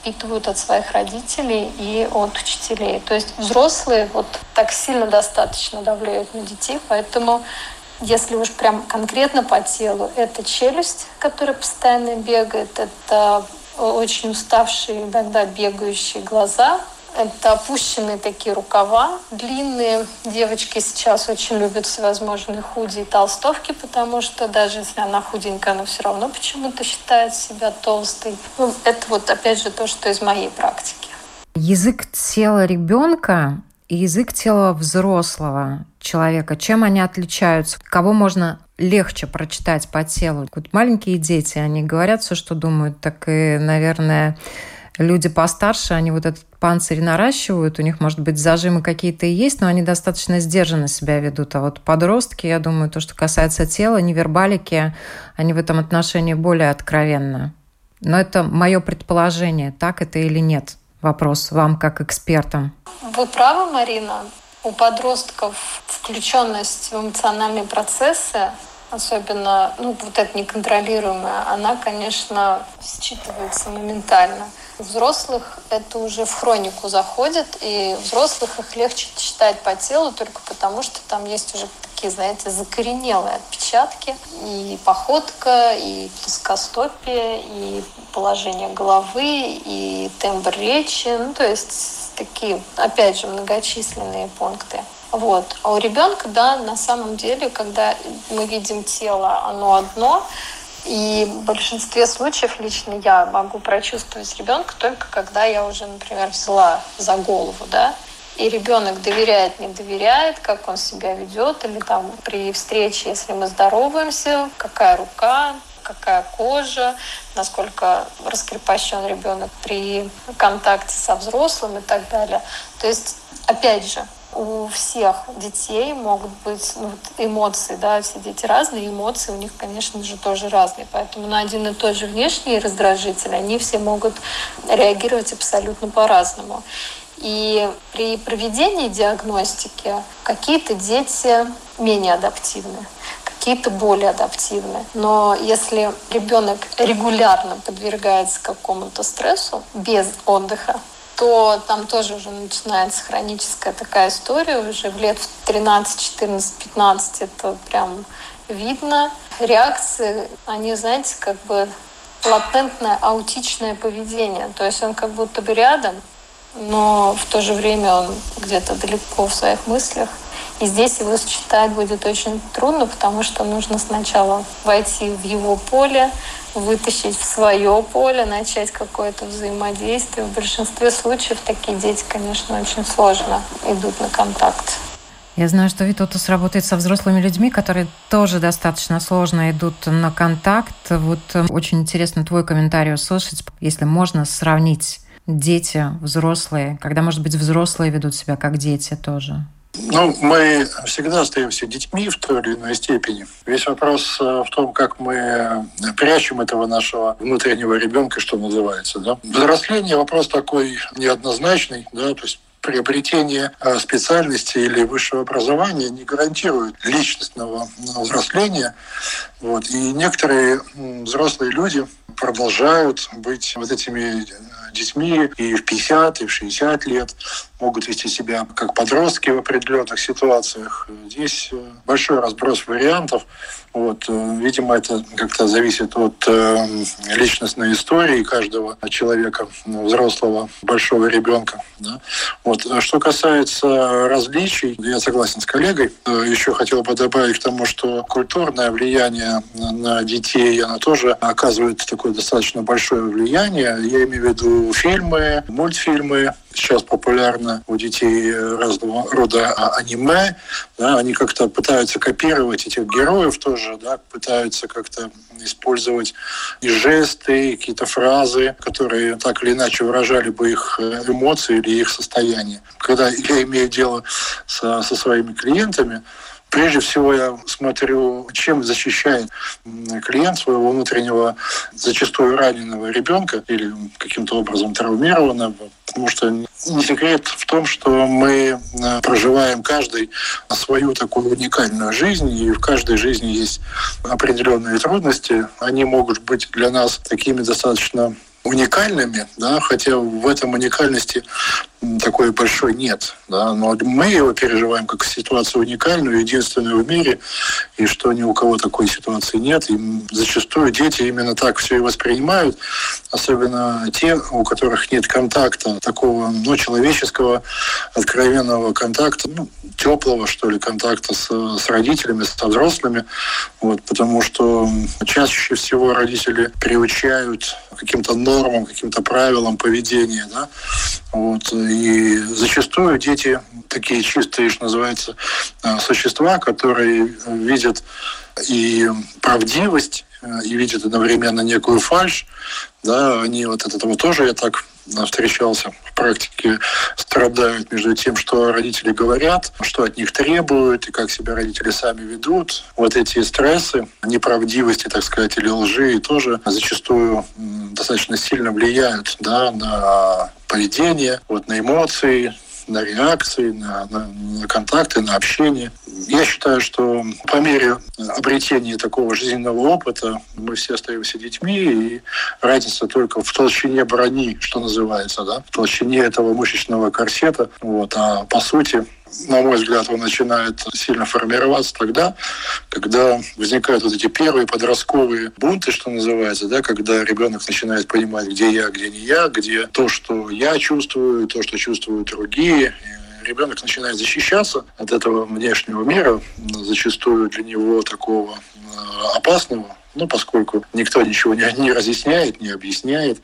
впитывают 0.06 0.48
от 0.48 0.58
своих 0.60 0.92
родителей 0.92 1.72
и 1.80 2.08
от 2.14 2.38
учителей. 2.38 3.00
То 3.00 3.16
есть 3.16 3.34
взрослые 3.40 4.08
вот 4.14 4.28
так 4.54 4.72
сильно 4.72 5.08
достаточно 5.08 5.82
давляют 5.82 6.32
на 6.36 6.42
детей, 6.42 6.80
поэтому 6.88 7.42
если 8.02 8.36
уж 8.36 8.52
прям 8.52 8.84
конкретно 8.84 9.44
по 9.44 9.62
телу, 9.62 10.12
это 10.16 10.44
челюсть, 10.44 11.08
которая 11.18 11.56
постоянно 11.56 12.18
бегает, 12.18 12.78
это 12.78 13.46
очень 13.80 14.30
уставшие, 14.30 15.06
иногда 15.06 15.46
бегающие 15.46 16.22
глаза, 16.22 16.80
это 17.18 17.54
опущенные 17.54 18.18
такие 18.18 18.54
рукава 18.54 19.20
длинные. 19.32 20.06
Девочки 20.26 20.80
сейчас 20.80 21.30
очень 21.30 21.58
любят 21.58 21.86
всевозможные 21.86 22.62
худи 22.62 23.00
и 23.00 23.06
толстовки, 23.06 23.74
потому 23.74 24.22
что 24.22 24.48
даже 24.48 24.80
если 24.80 25.00
она 25.02 25.22
худенькая, 25.22 25.74
она 25.74 25.86
все 25.86 26.04
равно 26.04 26.30
почему-то 26.30 26.84
считает 26.84 27.34
себя 27.34 27.72
толстой. 27.72 28.36
Ну, 28.58 28.74
это 28.84 29.08
вот 29.10 29.30
опять 29.30 29.62
же 29.62 29.72
то, 29.72 29.88
что 29.88 30.10
из 30.10 30.22
моей 30.22 30.50
практики. 30.50 31.10
Язык 31.56 32.12
тела 32.12 32.66
ребенка 32.66 33.62
и 33.88 33.96
язык 33.96 34.34
тела 34.34 34.74
взрослого 34.74 35.86
человека, 36.00 36.56
чем 36.58 36.84
они 36.84 37.00
отличаются, 37.00 37.80
кого 37.84 38.14
можно 38.14 38.60
легче 38.78 39.28
прочитать 39.28 39.88
по 39.88 40.04
телу. 40.04 40.48
Вот 40.54 40.74
маленькие 40.74 41.18
дети, 41.18 41.58
они 41.58 41.84
говорят 41.84 42.22
все, 42.22 42.36
что 42.36 42.56
думают, 42.56 43.00
так 43.00 43.28
и, 43.28 43.58
наверное, 43.60 44.38
люди 44.98 45.30
постарше, 45.30 45.94
они 45.94 46.12
вот 46.12 46.26
этот 46.26 46.44
панцирь 46.60 47.02
наращивают, 47.02 47.80
у 47.80 47.82
них, 47.82 48.00
может 48.00 48.20
быть, 48.20 48.38
зажимы 48.38 48.82
какие-то 48.82 49.26
и 49.26 49.32
есть, 49.32 49.62
но 49.62 49.68
они 49.68 49.82
достаточно 49.82 50.40
сдержанно 50.40 50.88
себя 50.88 51.20
ведут. 51.20 51.56
А 51.56 51.62
вот 51.62 51.82
подростки, 51.82 52.48
я 52.48 52.60
думаю, 52.60 52.90
то, 52.90 53.00
что 53.00 53.16
касается 53.16 53.66
тела, 53.66 53.98
невербалики, 53.98 54.96
они 55.36 55.54
в 55.54 55.58
этом 55.58 55.80
отношении 55.80 56.34
более 56.34 56.70
откровенны. 56.70 57.54
Но 58.02 58.20
это 58.20 58.44
мое 58.44 58.80
предположение, 58.80 59.74
так 59.78 60.02
это 60.02 60.20
или 60.20 60.40
нет. 60.40 60.78
Вопрос 61.02 61.52
вам 61.52 61.78
как 61.78 62.02
экспертам. 62.02 62.74
Вы 63.02 63.26
правы, 63.28 63.72
Марина. 63.72 64.24
У 64.64 64.72
подростков 64.72 65.84
включенность 65.86 66.92
в 66.92 66.96
эмоциональные 66.96 67.66
процессы 67.66 68.50
особенно, 68.92 69.74
ну, 69.78 69.96
вот 70.00 70.18
эта 70.18 70.38
неконтролируемая, 70.38 71.48
она, 71.50 71.76
конечно, 71.76 72.64
считывается 72.82 73.70
моментально. 73.70 74.48
У 74.78 74.84
взрослых 74.84 75.60
это 75.70 76.00
уже 76.00 76.26
в 76.26 76.34
хронику 76.34 76.90
заходит, 76.90 77.48
и 77.62 77.96
взрослых 78.02 78.60
их 78.60 78.76
легче 78.76 79.08
читать 79.16 79.62
по 79.62 79.76
телу 79.76 80.12
только 80.12 80.42
потому, 80.46 80.84
что 80.84 81.00
там 81.08 81.26
есть 81.26 81.56
уже 81.56 81.68
такие, 81.82 82.12
знаете, 82.12 82.50
закоренелые 82.50 83.36
отпечатки. 83.36 84.16
И 84.44 84.78
походка, 84.84 85.74
и 85.78 86.10
плоскостопие, 86.22 87.42
и 87.42 87.84
положение 88.12 88.70
головы, 88.70 89.62
и 89.66 90.12
тембр 90.20 90.52
речи. 90.58 91.08
Ну, 91.08 91.34
то 91.34 91.48
есть 91.48 92.12
такие, 92.16 92.62
опять 92.76 93.18
же, 93.18 93.28
многочисленные 93.28 94.28
пункты. 94.38 94.84
Вот. 95.12 95.56
А 95.64 95.72
у 95.72 95.78
ребенка, 95.78 96.28
да, 96.28 96.58
на 96.58 96.76
самом 96.76 97.16
деле, 97.16 97.50
когда 97.50 97.96
мы 98.30 98.46
видим 98.46 98.84
тело, 98.84 99.46
оно 99.46 99.76
одно, 99.76 100.28
и 100.86 101.26
в 101.26 101.44
большинстве 101.44 102.06
случаев 102.08 102.60
лично 102.60 102.94
я 103.04 103.26
могу 103.26 103.60
прочувствовать 103.60 104.36
ребенка 104.38 104.74
только 104.78 105.08
когда 105.10 105.46
я 105.46 105.66
уже, 105.66 105.88
например, 105.88 106.30
взяла 106.30 106.82
за 106.98 107.18
голову, 107.18 107.66
да, 107.72 107.96
и 108.38 108.50
ребенок 108.50 109.02
доверяет, 109.02 109.60
не 109.60 109.70
доверяет, 109.70 110.40
как 110.40 110.68
он 110.68 110.78
себя 110.78 111.14
ведет, 111.16 111.64
или 111.66 111.80
там 111.80 112.12
при 112.24 112.52
встрече, 112.52 113.10
если 113.10 113.34
мы 113.34 113.48
здороваемся, 113.48 114.50
какая 114.58 114.98
рука, 114.98 115.56
какая 115.84 116.24
кожа, 116.36 116.96
насколько 117.36 118.06
раскрепощен 118.26 119.08
ребенок 119.08 119.50
при 119.64 120.10
контакте 120.38 120.94
со 120.94 121.16
взрослым 121.16 121.78
и 121.78 121.82
так 121.82 122.10
далее. 122.10 122.42
То 122.80 122.88
есть, 122.88 123.18
опять 123.48 123.90
же, 123.90 124.06
у 124.36 124.68
всех 124.68 125.16
детей 125.38 125.94
могут 125.94 126.32
быть 126.44 126.74
ну, 126.76 126.92
эмоции, 127.18 127.78
да, 127.78 128.02
все 128.02 128.20
дети 128.20 128.46
разные, 128.46 128.88
эмоции 128.88 129.32
у 129.32 129.38
них, 129.38 129.52
конечно 129.58 130.04
же, 130.04 130.18
тоже 130.18 130.50
разные. 130.50 130.88
Поэтому 130.92 131.28
на 131.28 131.40
один 131.40 131.66
и 131.68 131.74
тот 131.74 131.96
же 131.96 132.06
внешний 132.08 132.60
раздражитель 132.60 133.34
они 133.34 133.58
все 133.58 133.80
могут 133.80 134.14
реагировать 134.70 135.32
абсолютно 135.34 135.88
по-разному. 135.88 136.64
И 137.18 137.70
при 137.94 138.18
проведении 138.18 138.90
диагностики 138.90 139.96
какие-то 140.24 140.74
дети 140.74 141.48
менее 141.78 142.14
адаптивны, 142.14 142.86
какие-то 143.24 143.70
более 143.70 144.10
адаптивны. 144.10 144.86
Но 144.94 145.36
если 145.42 145.94
ребенок 146.10 146.60
регулярно 146.78 147.58
подвергается 147.66 148.40
какому-то 148.42 149.02
стрессу 149.04 149.64
без 149.74 150.08
отдыха, 150.26 150.80
то 151.16 151.62
там 151.68 151.88
тоже 151.88 152.16
уже 152.16 152.30
начинается 152.30 153.04
хроническая 153.04 153.74
такая 153.74 154.10
история. 154.10 154.60
Уже 154.60 154.90
в 154.90 154.98
лет 154.98 155.18
в 155.18 155.48
13, 155.48 156.00
14, 156.00 156.56
15 156.56 157.22
это 157.22 157.58
прям 157.70 158.06
видно. 158.48 159.12
Реакции, 159.40 160.30
они, 160.46 160.76
знаете, 160.76 161.16
как 161.20 161.38
бы 161.44 161.68
латентное 162.26 162.98
аутичное 163.02 163.76
поведение. 163.76 164.50
То 164.56 164.66
есть 164.66 164.82
он 164.84 164.94
как 164.94 165.12
будто 165.12 165.42
бы 165.42 165.54
рядом, 165.54 165.96
но 166.56 167.16
в 167.16 167.26
то 167.26 167.42
же 167.42 167.54
время 167.54 167.94
он 167.94 168.16
где-то 168.38 168.76
далеко 168.76 169.28
в 169.28 169.34
своих 169.34 169.68
мыслях. 169.68 170.10
И 170.60 170.68
здесь 170.68 171.00
его 171.00 171.18
сочетать 171.18 171.72
будет 171.72 172.06
очень 172.06 172.42
трудно, 172.54 172.88
потому 172.88 173.24
что 173.24 173.44
нужно 173.44 173.78
сначала 173.78 174.46
войти 174.64 175.10
в 175.10 175.24
его 175.24 175.58
поле, 175.58 176.10
вытащить 176.56 177.18
в 177.18 177.24
свое 177.24 177.84
поле, 177.92 178.26
начать 178.26 178.72
какое-то 178.72 179.26
взаимодействие. 179.26 180.26
В 180.26 180.34
большинстве 180.34 180.90
случаев 180.90 181.40
такие 181.46 181.78
дети, 181.78 182.04
конечно, 182.08 182.60
очень 182.60 182.86
сложно 182.86 183.42
идут 183.68 184.00
на 184.00 184.10
контакт. 184.10 184.80
Я 185.36 185.50
знаю, 185.50 185.70
что 185.70 185.84
Витутус 185.84 186.30
работает 186.30 186.64
со 186.64 186.78
взрослыми 186.78 187.20
людьми, 187.20 187.52
которые 187.52 187.88
тоже 188.10 188.40
достаточно 188.40 189.02
сложно 189.02 189.52
идут 189.52 189.86
на 189.86 190.10
контакт. 190.10 190.76
Вот 190.90 191.20
э, 191.34 191.46
очень 191.50 191.82
интересно 191.82 192.24
твой 192.24 192.46
комментарий 192.46 192.94
услышать, 192.94 193.44
если 193.60 193.84
можно 193.84 194.24
сравнить 194.24 195.02
дети, 195.28 195.88
взрослые, 196.00 196.78
когда, 196.80 197.02
может 197.02 197.22
быть, 197.22 197.36
взрослые 197.36 197.92
ведут 197.92 198.16
себя 198.16 198.38
как 198.38 198.58
дети 198.58 198.96
тоже. 198.96 199.46
Ну, 199.78 200.16
мы 200.22 200.68
всегда 200.86 201.22
остаемся 201.22 201.68
детьми 201.68 202.10
в 202.10 202.18
той 202.18 202.42
или 202.42 202.56
иной 202.56 202.76
степени. 202.76 203.26
Весь 203.46 203.66
вопрос 203.66 204.18
э, 204.20 204.44
в 204.46 204.50
том, 204.50 204.74
как 204.74 205.00
мы 205.00 205.68
прячем 205.98 206.42
этого 206.42 206.66
нашего 206.66 207.16
внутреннего 207.20 207.74
ребенка, 207.76 208.20
что 208.20 208.38
называется. 208.38 209.00
Да? 209.00 209.18
Взросление 209.24 209.98
вопрос 209.98 210.28
такой 210.28 210.78
неоднозначный, 210.96 211.88
да, 211.92 212.14
то 212.14 212.24
есть 212.24 212.40
приобретение 212.66 213.52
э, 213.60 213.80
специальности 213.80 214.58
или 214.58 214.84
высшего 214.84 215.22
образования 215.22 215.90
не 215.90 216.04
гарантирует 216.04 216.84
личностного 216.84 217.68
взросления. 217.78 218.76
Вот. 219.40 219.70
И 219.70 219.94
некоторые 219.94 220.62
взрослые 220.76 221.52
люди 221.52 221.86
продолжают 222.16 223.08
быть 223.14 223.54
вот 223.56 223.72
этими 223.72 224.26
детьми 224.74 225.30
и 225.38 225.56
в 225.56 225.64
50, 225.64 226.22
и 226.22 226.26
в 226.26 226.32
60 226.32 226.86
лет, 226.88 227.16
могут 227.60 227.88
вести 227.88 228.10
себя 228.10 228.46
как 228.56 228.74
подростки 228.74 229.30
в 229.30 229.40
определенных 229.40 230.00
ситуациях. 230.00 230.88
Здесь 231.10 231.50
э, 231.52 231.58
большой 231.86 232.20
разброс 232.20 232.68
вариантов. 232.68 233.26
Вот, 233.74 234.06
э, 234.10 234.38
видимо, 234.42 234.76
это 234.76 235.04
как-то 235.16 235.48
зависит 235.48 235.96
от 235.96 236.24
э, 236.28 236.68
личностной 237.16 237.74
истории 237.74 238.24
каждого 238.24 238.78
человека, 238.90 239.48
взрослого, 239.66 240.50
большого 240.64 241.08
ребенка. 241.08 241.62
Да? 241.80 242.02
Вот. 242.44 242.66
А 242.70 242.82
что 242.82 243.00
касается 243.00 244.10
различий, 244.10 244.76
я 244.80 245.00
согласен 245.00 245.40
с 245.40 245.46
коллегой. 245.46 245.92
Еще 246.06 246.54
хотел 246.54 246.84
бы 246.84 246.94
добавить 246.94 247.40
к 247.40 247.44
тому, 247.44 247.66
что 247.66 248.04
культурное 248.04 248.72
влияние 248.72 249.42
на 249.54 250.04
детей, 250.04 250.62
оно 250.62 250.78
тоже 250.78 251.12
оказывает 251.12 251.86
такое 251.86 252.14
достаточно 252.14 252.64
большое 252.64 253.02
влияние. 253.02 253.78
Я 253.82 254.04
имею 254.04 254.24
в 254.24 254.30
виду 254.30 254.74
фильмы, 254.74 255.44
мультфильмы, 255.48 256.34
сейчас 256.56 256.84
популярно 256.84 257.64
у 257.68 257.76
детей 257.76 258.34
разного 258.34 259.10
рода 259.12 259.54
аниме, 259.76 260.36
да, 260.78 260.98
они 260.98 261.14
как-то 261.14 261.48
пытаются 261.48 262.00
копировать 262.00 262.66
этих 262.68 262.84
героев 262.84 263.38
тоже, 263.38 263.78
да, 263.78 263.98
пытаются 263.98 264.68
как-то 264.68 265.12
использовать 265.40 266.14
и 266.62 266.70
жесты, 266.70 267.52
и 267.52 267.58
какие-то 267.58 267.86
фразы, 267.86 268.56
которые 268.60 269.16
так 269.18 269.44
или 269.44 269.52
иначе 269.52 269.84
выражали 269.84 270.30
бы 270.30 270.52
их 270.52 270.80
эмоции 271.08 271.58
или 271.58 271.80
их 271.82 271.90
состояние. 271.90 272.62
Когда 272.78 273.10
я 273.10 273.44
имею 273.44 273.70
дело 273.70 274.04
со, 274.46 274.82
со 274.82 274.96
своими 274.96 275.34
клиентами, 275.34 276.04
Прежде 276.56 276.80
всего 276.80 277.14
я 277.14 277.38
смотрю, 277.48 278.30
чем 278.32 278.64
защищает 278.64 279.28
клиент 280.04 280.40
своего 280.40 280.72
внутреннего, 280.72 281.36
зачастую 281.74 282.38
раненого 282.38 282.92
ребенка 282.92 283.44
или 283.48 283.74
каким-то 283.98 284.38
образом 284.38 284.74
травмированного, 284.74 285.54
потому 285.96 286.10
что 286.10 286.30
не 286.30 286.84
секрет 286.84 287.26
в 287.26 287.46
том, 287.46 287.66
что 287.66 287.90
мы 288.06 288.60
э, 288.60 289.02
проживаем 289.02 289.64
каждый 289.64 290.10
свою 290.50 290.94
такую 290.94 291.30
уникальную 291.30 291.94
жизнь, 291.94 292.30
и 292.30 292.52
в 292.52 292.60
каждой 292.60 292.98
жизни 292.98 293.28
есть 293.28 293.62
определенные 294.04 294.78
трудности. 294.78 295.48
Они 295.60 295.86
могут 295.86 296.20
быть 296.20 296.50
для 296.52 296.70
нас 296.70 296.98
такими 296.98 297.42
достаточно 297.44 298.14
уникальными, 298.46 299.28
да, 299.38 299.60
хотя 299.60 299.98
в 299.98 300.28
этом 300.28 300.54
уникальности 300.54 301.24
такой 302.02 302.32
большой 302.32 302.74
нет. 302.74 303.16
Да? 303.28 303.54
Но 303.54 303.76
мы 303.82 304.08
его 304.08 304.34
переживаем 304.34 304.86
как 304.86 305.04
ситуацию 305.04 305.64
уникальную, 305.64 306.20
единственную 306.20 306.84
в 306.84 306.88
мире, 306.88 307.20
и 307.78 307.86
что 307.86 308.12
ни 308.14 308.24
у 308.24 308.34
кого 308.34 308.58
такой 308.58 308.88
ситуации 308.88 309.38
нет. 309.38 309.70
И 309.70 309.78
зачастую 310.12 310.72
дети 310.72 311.04
именно 311.04 311.36
так 311.36 311.58
все 311.58 311.78
и 311.78 311.80
воспринимают, 311.80 312.58
особенно 313.12 313.88
те, 313.94 314.16
у 314.16 314.44
которых 314.44 314.92
нет 314.92 315.08
контакта, 315.08 315.80
такого 315.82 316.30
ну, 316.30 316.56
человеческого, 316.56 317.44
откровенного 317.94 318.74
контакта, 318.74 319.30
ну, 319.30 319.50
теплого, 319.78 320.28
что 320.28 320.50
ли, 320.50 320.60
контакта 320.60 321.14
с, 321.14 321.28
с 321.30 321.70
родителями, 321.70 322.24
со 322.24 322.48
взрослыми. 322.48 323.06
Вот, 323.62 323.82
потому 323.84 324.22
что 324.22 324.70
чаще 325.06 325.56
всего 325.56 325.94
родители 325.94 326.52
приучают 326.60 327.56
каким-то 327.76 328.16
нормам, 328.16 328.66
каким-то 328.66 329.02
правилам 329.02 329.58
поведения. 329.58 330.28
Да? 330.32 330.50
Вот, 331.12 331.54
И 331.54 332.18
зачастую 332.18 332.98
дети 332.98 333.40
такие 333.68 334.02
чистые, 334.02 334.50
что 334.50 334.64
называется, 334.64 335.16
э, 335.64 335.80
существа, 335.80 336.40
которые 336.40 337.16
видят 337.28 337.84
и 338.50 338.90
правдивость, 339.22 340.06
и 340.44 340.56
видят 340.56 340.86
одновременно 340.86 341.42
некую 341.42 341.80
фальш, 341.80 342.26
да, 342.84 343.22
они 343.22 343.46
вот 343.46 343.64
от 343.66 343.74
этого 343.74 343.96
тоже, 343.96 344.26
я 344.26 344.34
так 344.34 344.64
встречался 345.06 345.72
в 345.84 345.94
практике, 345.94 346.60
страдают 346.96 347.72
между 347.72 347.96
тем, 347.96 348.16
что 348.16 348.52
родители 348.52 348.92
говорят, 348.92 349.52
что 349.62 349.84
от 349.84 349.98
них 349.98 350.12
требуют, 350.12 350.88
и 350.88 350.92
как 350.92 351.10
себя 351.10 351.34
родители 351.36 351.72
сами 351.72 352.02
ведут. 352.02 352.64
Вот 352.76 352.96
эти 352.96 353.22
стрессы, 353.24 353.88
неправдивости, 354.06 354.88
так 354.88 355.04
сказать, 355.04 355.38
или 355.38 355.48
лжи, 355.48 356.00
тоже 356.00 356.40
зачастую 356.46 357.26
достаточно 357.38 358.18
сильно 358.18 358.52
влияют 358.52 359.18
да, 359.20 359.52
на 359.52 360.32
поведение, 360.48 361.20
вот, 361.28 361.48
на 361.48 361.60
эмоции, 361.60 362.36
на 362.68 362.84
реакции, 362.84 363.52
на, 363.52 363.86
на, 363.90 364.08
на 364.08 364.48
контакты, 364.48 365.02
на 365.02 365.16
общение. 365.16 365.72
Я 366.08 366.26
считаю, 366.26 366.62
что 366.62 367.04
по 367.28 367.38
мере 367.38 367.78
обретения 368.18 368.78
такого 368.78 369.16
жизненного 369.16 369.60
опыта 369.60 370.22
мы 370.36 370.56
все 370.56 370.76
остаемся 370.76 371.18
детьми, 371.18 371.58
и 371.58 372.02
разница 372.42 372.88
только 372.88 373.22
в 373.22 373.32
толщине 373.32 373.86
брони, 373.86 374.38
что 374.40 374.60
называется, 374.60 375.24
да, 375.24 375.44
в 375.48 375.52
толщине 375.52 376.00
этого 376.00 376.34
мышечного 376.34 376.90
корсета. 376.90 377.50
Вот. 377.62 377.94
А 377.96 378.26
по 378.26 378.40
сути, 378.40 378.86
на 379.28 379.42
мой 379.42 379.56
взгляд, 379.56 379.90
он 379.90 380.00
начинает 380.00 380.60
сильно 380.74 381.06
формироваться 381.06 381.74
тогда, 381.74 382.16
когда 382.70 383.20
возникают 383.38 383.84
вот 383.84 383.94
эти 383.94 384.08
первые 384.08 384.48
подростковые 384.48 385.32
бунты, 385.38 385.72
что 385.72 385.90
называется, 385.90 386.48
да, 386.48 386.62
когда 386.62 387.04
ребенок 387.04 387.46
начинает 387.48 387.88
понимать, 387.88 388.28
где 388.28 388.52
я, 388.52 388.70
где 388.70 388.90
не 388.90 389.00
я, 389.00 389.28
где 389.28 389.68
то, 389.68 389.88
что 389.88 390.30
я 390.30 390.58
чувствую, 390.60 391.28
то, 391.28 391.42
что 391.42 391.58
чувствуют 391.58 392.10
другие, 392.10 392.74
ребенок 393.24 393.62
начинает 393.62 393.98
защищаться 393.98 394.66
от 394.78 394.92
этого 394.92 395.26
внешнего 395.26 395.84
мира, 395.84 396.22
зачастую 396.64 397.30
для 397.30 397.44
него 397.44 397.82
такого 397.82 398.34
э, 398.34 399.18
опасного, 399.18 399.76
ну, 399.96 400.08
поскольку 400.08 400.64
никто 400.74 401.02
ничего 401.02 401.34
не, 401.34 401.52
не 401.58 401.72
разъясняет, 401.72 402.42
не 402.42 402.50
объясняет. 402.50 403.20